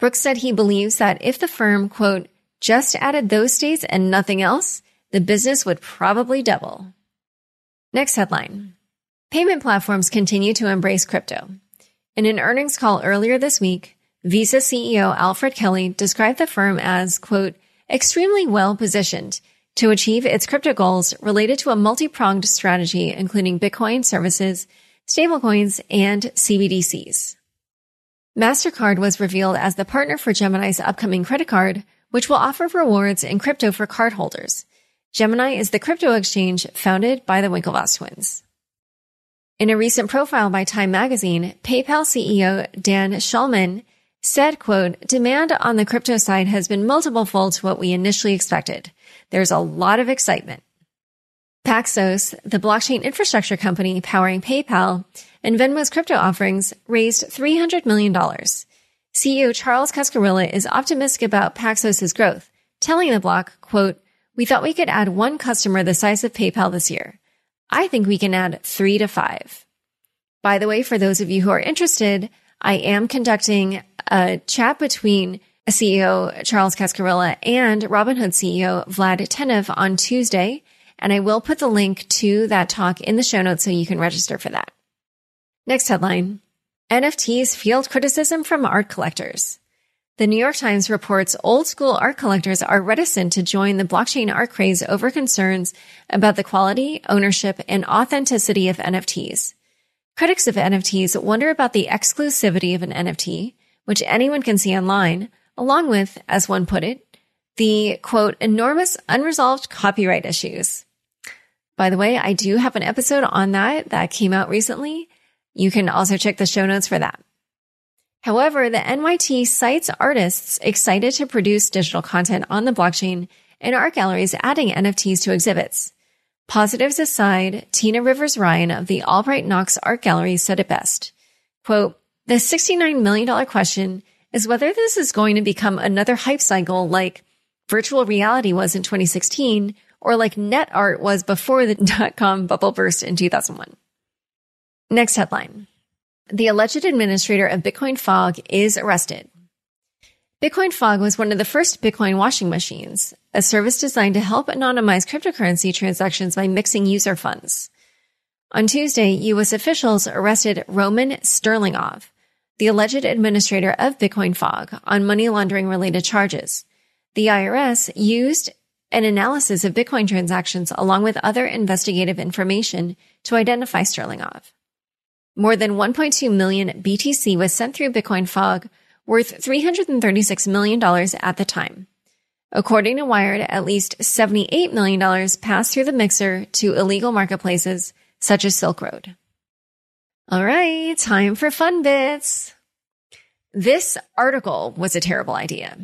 Brooks 0.00 0.18
said 0.20 0.38
he 0.38 0.52
believes 0.52 0.96
that 0.96 1.18
if 1.20 1.38
the 1.38 1.46
firm, 1.46 1.90
quote, 1.90 2.28
just 2.62 2.96
added 2.96 3.28
those 3.28 3.52
states 3.52 3.84
and 3.84 4.10
nothing 4.10 4.40
else, 4.40 4.80
the 5.12 5.20
business 5.20 5.66
would 5.66 5.82
probably 5.82 6.42
double. 6.42 6.94
Next 7.92 8.16
headline. 8.16 8.74
Payment 9.30 9.60
platforms 9.62 10.08
continue 10.08 10.54
to 10.54 10.68
embrace 10.68 11.04
crypto. 11.04 11.50
In 12.16 12.24
an 12.24 12.40
earnings 12.40 12.78
call 12.78 13.02
earlier 13.02 13.38
this 13.38 13.60
week, 13.60 13.98
Visa 14.22 14.56
CEO 14.56 15.14
Alfred 15.14 15.54
Kelly 15.54 15.90
described 15.90 16.38
the 16.38 16.46
firm 16.46 16.78
as, 16.78 17.18
quote, 17.18 17.56
extremely 17.90 18.46
well 18.46 18.76
positioned 18.76 19.40
to 19.76 19.90
achieve 19.90 20.24
its 20.24 20.46
crypto 20.46 20.72
goals 20.72 21.14
related 21.20 21.58
to 21.60 21.70
a 21.70 21.76
multi-pronged 21.76 22.48
strategy, 22.48 23.12
including 23.12 23.58
Bitcoin 23.58 24.04
services, 24.04 24.66
stablecoins, 25.06 25.80
and 25.90 26.22
CBDCs. 26.22 27.36
MasterCard 28.38 28.98
was 28.98 29.20
revealed 29.20 29.56
as 29.56 29.74
the 29.74 29.84
partner 29.84 30.18
for 30.18 30.32
Gemini's 30.32 30.80
upcoming 30.80 31.24
credit 31.24 31.48
card, 31.48 31.84
which 32.10 32.28
will 32.28 32.36
offer 32.36 32.68
rewards 32.72 33.24
in 33.24 33.38
crypto 33.38 33.72
for 33.72 33.86
cardholders. 33.86 34.64
Gemini 35.12 35.50
is 35.50 35.70
the 35.70 35.78
crypto 35.78 36.12
exchange 36.14 36.66
founded 36.74 37.24
by 37.26 37.40
the 37.40 37.48
Winklevoss 37.48 37.98
twins. 37.98 38.42
In 39.60 39.70
a 39.70 39.76
recent 39.76 40.10
profile 40.10 40.50
by 40.50 40.64
Time 40.64 40.90
magazine, 40.90 41.54
PayPal 41.62 42.04
CEO 42.04 42.66
Dan 42.80 43.12
Schulman 43.12 43.84
said, 44.24 44.58
quote, 44.58 44.98
demand 45.02 45.52
on 45.60 45.76
the 45.76 45.84
crypto 45.84 46.16
side 46.16 46.46
has 46.46 46.66
been 46.66 46.86
multiple 46.86 47.24
fold 47.24 47.52
to 47.52 47.66
what 47.66 47.78
we 47.78 47.92
initially 47.92 48.32
expected. 48.32 48.90
There's 49.30 49.50
a 49.50 49.58
lot 49.58 50.00
of 50.00 50.08
excitement. 50.08 50.62
Paxos, 51.66 52.34
the 52.42 52.58
blockchain 52.58 53.02
infrastructure 53.02 53.56
company 53.56 54.00
powering 54.00 54.40
PayPal 54.40 55.04
and 55.42 55.58
Venmo's 55.58 55.90
crypto 55.90 56.14
offerings, 56.14 56.72
raised 56.88 57.24
$300 57.24 57.84
million. 57.84 58.14
CEO 58.14 59.54
Charles 59.54 59.92
Cascarilla 59.92 60.50
is 60.50 60.66
optimistic 60.66 61.22
about 61.22 61.54
Paxos's 61.54 62.12
growth, 62.14 62.50
telling 62.80 63.10
the 63.10 63.20
block, 63.20 63.60
quote, 63.60 64.00
we 64.36 64.46
thought 64.46 64.62
we 64.62 64.74
could 64.74 64.88
add 64.88 65.08
one 65.08 65.38
customer 65.38 65.82
the 65.82 65.94
size 65.94 66.24
of 66.24 66.32
PayPal 66.32 66.72
this 66.72 66.90
year. 66.90 67.20
I 67.70 67.88
think 67.88 68.06
we 68.06 68.18
can 68.18 68.34
add 68.34 68.62
three 68.62 68.98
to 68.98 69.06
five. 69.06 69.64
By 70.42 70.58
the 70.58 70.68
way, 70.68 70.82
for 70.82 70.98
those 70.98 71.20
of 71.20 71.30
you 71.30 71.42
who 71.42 71.50
are 71.50 71.60
interested, 71.60 72.30
I 72.60 72.74
am 72.74 73.08
conducting 73.08 73.82
a 74.10 74.38
chat 74.46 74.78
between 74.78 75.40
CEO 75.68 76.44
Charles 76.44 76.76
Cascarilla 76.76 77.36
and 77.42 77.82
Robinhood 77.82 78.30
CEO 78.30 78.86
Vlad 78.88 79.26
Tenev 79.28 79.72
on 79.74 79.96
Tuesday. 79.96 80.62
And 80.98 81.12
I 81.12 81.20
will 81.20 81.40
put 81.40 81.58
the 81.58 81.68
link 81.68 82.08
to 82.08 82.46
that 82.48 82.68
talk 82.68 83.00
in 83.00 83.16
the 83.16 83.22
show 83.22 83.42
notes 83.42 83.64
so 83.64 83.70
you 83.70 83.86
can 83.86 83.98
register 83.98 84.38
for 84.38 84.50
that. 84.50 84.70
Next 85.66 85.88
headline. 85.88 86.40
NFTs 86.90 87.56
field 87.56 87.88
criticism 87.88 88.44
from 88.44 88.66
art 88.66 88.88
collectors. 88.88 89.58
The 90.16 90.28
New 90.28 90.36
York 90.38 90.54
Times 90.54 90.88
reports 90.88 91.34
old 91.42 91.66
school 91.66 91.98
art 92.00 92.18
collectors 92.18 92.62
are 92.62 92.80
reticent 92.80 93.32
to 93.32 93.42
join 93.42 93.78
the 93.78 93.84
blockchain 93.84 94.32
art 94.32 94.50
craze 94.50 94.80
over 94.82 95.10
concerns 95.10 95.74
about 96.08 96.36
the 96.36 96.44
quality, 96.44 97.02
ownership, 97.08 97.60
and 97.66 97.84
authenticity 97.86 98.68
of 98.68 98.76
NFTs. 98.76 99.54
Critics 100.16 100.46
of 100.46 100.54
NFTs 100.54 101.20
wonder 101.20 101.50
about 101.50 101.72
the 101.72 101.88
exclusivity 101.90 102.76
of 102.76 102.84
an 102.84 102.92
NFT, 102.92 103.54
which 103.84 104.02
anyone 104.06 104.42
can 104.42 104.58
see 104.58 104.76
online, 104.76 105.28
along 105.56 105.88
with, 105.88 106.18
as 106.28 106.48
one 106.48 106.66
put 106.66 106.84
it, 106.84 107.06
the 107.56 107.98
quote, 108.02 108.36
enormous 108.40 108.96
unresolved 109.08 109.70
copyright 109.70 110.26
issues. 110.26 110.84
By 111.76 111.90
the 111.90 111.96
way, 111.96 112.18
I 112.18 112.32
do 112.32 112.56
have 112.56 112.76
an 112.76 112.82
episode 112.82 113.24
on 113.24 113.52
that 113.52 113.90
that 113.90 114.10
came 114.10 114.32
out 114.32 114.48
recently. 114.48 115.08
You 115.54 115.70
can 115.70 115.88
also 115.88 116.16
check 116.16 116.36
the 116.36 116.46
show 116.46 116.66
notes 116.66 116.88
for 116.88 116.98
that. 116.98 117.20
However, 118.22 118.70
the 118.70 118.78
NYT 118.78 119.46
cites 119.46 119.90
artists 120.00 120.58
excited 120.62 121.12
to 121.14 121.26
produce 121.26 121.70
digital 121.70 122.00
content 122.00 122.46
on 122.48 122.64
the 122.64 122.72
blockchain 122.72 123.28
and 123.60 123.74
art 123.74 123.94
galleries 123.94 124.34
adding 124.42 124.70
NFTs 124.70 125.22
to 125.22 125.32
exhibits. 125.32 125.92
Positives 126.46 126.98
aside, 126.98 127.66
Tina 127.72 128.02
Rivers 128.02 128.38
Ryan 128.38 128.70
of 128.70 128.86
the 128.86 129.02
Albright 129.02 129.46
Knox 129.46 129.78
Art 129.82 130.02
Gallery 130.02 130.36
said 130.36 130.60
it 130.60 130.68
best. 130.68 131.12
Quote, 131.64 131.98
the 132.26 132.34
$69 132.34 133.02
million 133.02 133.46
question 133.46 134.02
is 134.32 134.48
whether 134.48 134.72
this 134.72 134.96
is 134.96 135.12
going 135.12 135.36
to 135.36 135.42
become 135.42 135.78
another 135.78 136.14
hype 136.14 136.40
cycle 136.40 136.88
like 136.88 137.22
virtual 137.68 138.04
reality 138.06 138.52
was 138.52 138.74
in 138.74 138.82
2016 138.82 139.74
or 140.00 140.16
like 140.16 140.36
net 140.36 140.68
art 140.72 141.00
was 141.00 141.22
before 141.22 141.66
the 141.66 141.74
dot 141.98 142.16
com 142.16 142.46
bubble 142.46 142.72
burst 142.72 143.02
in 143.02 143.16
2001. 143.16 143.76
Next 144.90 145.16
headline. 145.16 145.66
The 146.30 146.46
alleged 146.46 146.84
administrator 146.84 147.46
of 147.46 147.62
Bitcoin 147.62 147.98
Fog 147.98 148.38
is 148.48 148.78
arrested. 148.78 149.28
Bitcoin 150.42 150.72
Fog 150.72 151.00
was 151.00 151.18
one 151.18 151.32
of 151.32 151.38
the 151.38 151.44
first 151.44 151.82
Bitcoin 151.82 152.18
washing 152.18 152.50
machines, 152.50 153.14
a 153.32 153.40
service 153.40 153.80
designed 153.80 154.14
to 154.14 154.20
help 154.20 154.48
anonymize 154.48 155.06
cryptocurrency 155.06 155.72
transactions 155.72 156.36
by 156.36 156.48
mixing 156.48 156.86
user 156.86 157.16
funds. 157.16 157.70
On 158.52 158.66
Tuesday, 158.66 159.10
U.S. 159.10 159.52
officials 159.52 160.06
arrested 160.06 160.64
Roman 160.68 161.10
Sterlingov, 161.22 162.10
the 162.58 162.66
alleged 162.66 163.04
administrator 163.04 163.74
of 163.78 163.98
Bitcoin 163.98 164.36
Fog, 164.36 164.80
on 164.84 165.06
money 165.06 165.28
laundering 165.28 165.66
related 165.66 166.04
charges. 166.04 166.64
The 167.14 167.26
IRS 167.26 167.90
used 167.96 168.50
an 168.92 169.04
analysis 169.04 169.64
of 169.64 169.74
Bitcoin 169.74 170.06
transactions 170.06 170.72
along 170.76 171.02
with 171.02 171.16
other 171.18 171.46
investigative 171.46 172.18
information 172.18 172.96
to 173.24 173.36
identify 173.36 173.82
Sterlingov. 173.82 174.52
More 175.36 175.56
than 175.56 175.72
1.2 175.72 176.32
million 176.32 176.82
BTC 176.82 177.36
was 177.36 177.52
sent 177.52 177.74
through 177.74 177.92
Bitcoin 177.92 178.28
Fog, 178.28 178.68
worth 179.04 179.42
$336 179.42 180.46
million 180.46 180.82
at 181.20 181.36
the 181.36 181.44
time. 181.44 181.88
According 182.52 182.98
to 182.98 183.04
Wired, 183.04 183.40
at 183.40 183.64
least 183.64 183.98
$78 183.98 184.72
million 184.72 185.00
passed 185.40 185.74
through 185.74 185.84
the 185.84 185.92
mixer 185.92 186.44
to 186.52 186.74
illegal 186.74 187.10
marketplaces 187.10 187.92
such 188.20 188.44
as 188.44 188.54
Silk 188.54 188.80
Road. 188.80 189.16
All 190.30 190.42
right, 190.42 190.96
time 190.96 191.34
for 191.34 191.50
fun 191.50 191.82
bits. 191.82 192.54
This 193.52 193.98
article 194.16 194.72
was 194.74 194.96
a 194.96 195.00
terrible 195.00 195.34
idea. 195.34 195.76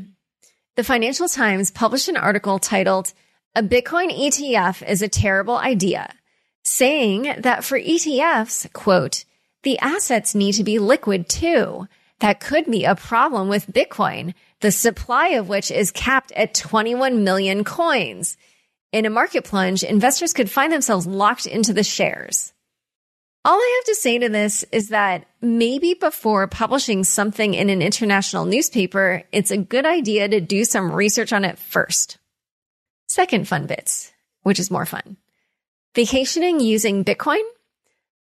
The 0.77 0.83
Financial 0.83 1.29
Times 1.29 1.71
published 1.71 2.09
an 2.09 2.17
article 2.17 2.59
titled, 2.59 3.13
A 3.55 3.63
Bitcoin 3.63 4.11
ETF 4.11 4.89
is 4.89 5.03
a 5.03 5.09
Terrible 5.09 5.59
Idea, 5.59 6.15
saying 6.63 7.35
that 7.41 7.65
for 7.65 7.79
ETFs, 7.79 8.73
quote, 8.73 9.27
the 9.63 9.79
assets 9.79 10.35
need 10.35 10.53
to 10.53 10.65
be 10.65 10.79
liquid 10.79 11.29
too. 11.29 11.87
That 12.21 12.41
could 12.41 12.65
be 12.65 12.87
a 12.87 12.95
problem 12.95 13.49
with 13.49 13.71
Bitcoin, 13.71 14.33
the 14.61 14.73
supply 14.73 15.29
of 15.29 15.51
which 15.51 15.71
is 15.71 15.91
capped 15.91 16.33
at 16.33 16.55
21 16.55 17.25
million 17.25 17.63
coins. 17.63 18.39
In 18.91 19.05
a 19.05 19.11
market 19.11 19.45
plunge, 19.45 19.83
investors 19.83 20.33
could 20.33 20.51
find 20.51 20.73
themselves 20.73 21.07
locked 21.07 21.45
into 21.45 21.75
the 21.75 21.85
shares. 21.85 22.55
All 23.43 23.57
I 23.57 23.81
have 23.81 23.87
to 23.87 24.01
say 24.01 24.19
to 24.19 24.29
this 24.29 24.65
is 24.65 24.89
that 24.89 25.27
maybe 25.41 25.95
before 25.95 26.47
publishing 26.47 27.05
something 27.05 27.55
in 27.55 27.71
an 27.71 27.81
international 27.81 28.45
newspaper, 28.45 29.23
it's 29.33 29.51
a 29.51 29.57
good 29.57 29.87
idea 29.87 30.29
to 30.29 30.41
do 30.41 30.65
some 30.65 30.93
research 30.93 31.33
on 31.33 31.47
it 31.47 31.59
first. 31.59 32.19
Second 33.09 33.49
fun 33.49 33.67
bits, 33.67 34.13
which 34.43 34.59
is 34.59 34.71
more 34.71 34.85
fun. 34.85 35.17
Vacationing 35.95 36.61
using 36.61 37.05
Bitcoin 37.05 37.43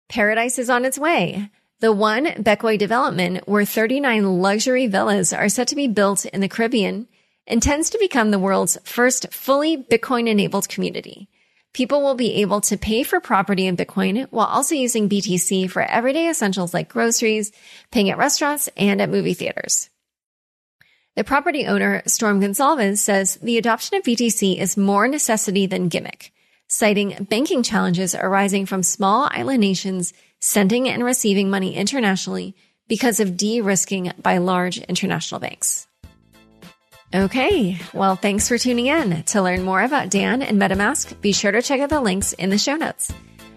Paradise 0.09 0.57
is 0.57 0.69
on 0.69 0.85
its 0.85 0.97
way. 0.97 1.49
The 1.81 1.93
One 1.93 2.25
Bequia 2.25 2.77
development, 2.77 3.47
where 3.47 3.63
39 3.63 4.41
luxury 4.41 4.87
villas 4.87 5.31
are 5.31 5.49
set 5.49 5.67
to 5.69 5.75
be 5.75 5.87
built 5.87 6.25
in 6.25 6.41
the 6.41 6.49
Caribbean, 6.49 7.07
intends 7.45 7.91
to 7.91 7.99
become 7.99 8.31
the 8.31 8.39
world's 8.39 8.77
first 8.83 9.31
fully 9.31 9.77
Bitcoin 9.77 10.27
enabled 10.27 10.67
community. 10.67 11.28
People 11.73 12.01
will 12.01 12.15
be 12.15 12.41
able 12.41 12.61
to 12.61 12.77
pay 12.77 13.03
for 13.03 13.19
property 13.19 13.67
in 13.67 13.77
Bitcoin 13.77 14.27
while 14.31 14.47
also 14.47 14.75
using 14.75 15.07
BTC 15.07 15.69
for 15.69 15.81
everyday 15.81 16.29
essentials 16.29 16.73
like 16.73 16.89
groceries, 16.89 17.51
paying 17.91 18.09
at 18.09 18.17
restaurants, 18.17 18.69
and 18.75 19.01
at 19.01 19.09
movie 19.09 19.35
theaters. 19.35 19.89
The 21.15 21.23
property 21.23 21.65
owner, 21.65 22.01
Storm 22.05 22.41
Gonsalves, 22.41 22.97
says 22.97 23.35
the 23.41 23.57
adoption 23.57 23.97
of 23.97 24.03
BTC 24.03 24.57
is 24.57 24.77
more 24.77 25.07
necessity 25.07 25.65
than 25.65 25.89
gimmick 25.89 26.31
citing 26.69 27.27
banking 27.29 27.63
challenges 27.63 28.13
arising 28.13 28.65
from 28.65 28.83
small 28.83 29.27
island 29.31 29.59
nations 29.59 30.13
sending 30.39 30.87
and 30.87 31.03
receiving 31.03 31.49
money 31.49 31.75
internationally 31.75 32.55
because 32.87 33.19
of 33.19 33.35
de-risking 33.35 34.11
by 34.21 34.37
large 34.37 34.77
international 34.77 35.41
banks. 35.41 35.87
Okay, 37.11 37.79
well, 37.91 38.15
thanks 38.15 38.47
for 38.47 38.59
tuning 38.59 38.85
in. 38.85 39.23
To 39.23 39.41
learn 39.41 39.63
more 39.63 39.81
about 39.81 40.11
Dan 40.11 40.43
and 40.43 40.61
MetaMask, 40.61 41.19
be 41.21 41.31
sure 41.31 41.51
to 41.51 41.61
check 41.61 41.81
out 41.81 41.89
the 41.89 42.01
links 42.01 42.33
in 42.33 42.51
the 42.51 42.57
show 42.59 42.75
notes. 42.75 43.11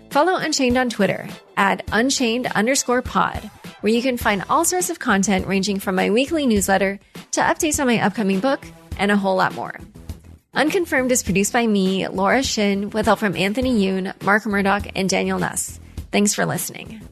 Follow 0.09 0.37
Unchained 0.37 0.79
on 0.79 0.89
Twitter 0.89 1.29
at 1.59 1.85
Unchained 1.93 2.47
underscore 2.47 3.03
pod, 3.03 3.51
where 3.83 3.93
you 3.93 4.01
can 4.01 4.17
find 4.17 4.43
all 4.49 4.65
sorts 4.65 4.89
of 4.89 4.99
content 4.99 5.47
ranging 5.47 5.81
from 5.81 5.97
my 5.97 6.09
weekly 6.09 6.47
newsletter 6.47 6.99
to 7.33 7.41
updates 7.43 7.79
on 7.79 7.87
my 7.87 7.99
upcoming 7.99 8.41
book 8.41 8.65
and 8.99 9.11
a 9.11 9.17
whole 9.19 9.37
lot 9.37 9.55
more. 9.55 9.79
Unconfirmed 10.55 11.13
is 11.13 11.23
produced 11.23 11.53
by 11.53 11.67
me, 11.67 12.09
Laura 12.09 12.43
Shin, 12.43 12.89
with 12.89 13.05
help 13.05 13.19
from 13.19 13.37
Anthony 13.37 13.85
Yoon, 13.85 14.15
Mark 14.23 14.47
Murdoch, 14.47 14.87
and 14.95 15.11
Daniel 15.11 15.39
Nuss. 15.39 15.79
Thanks 16.11 16.33
for 16.33 16.47
listening. 16.47 17.07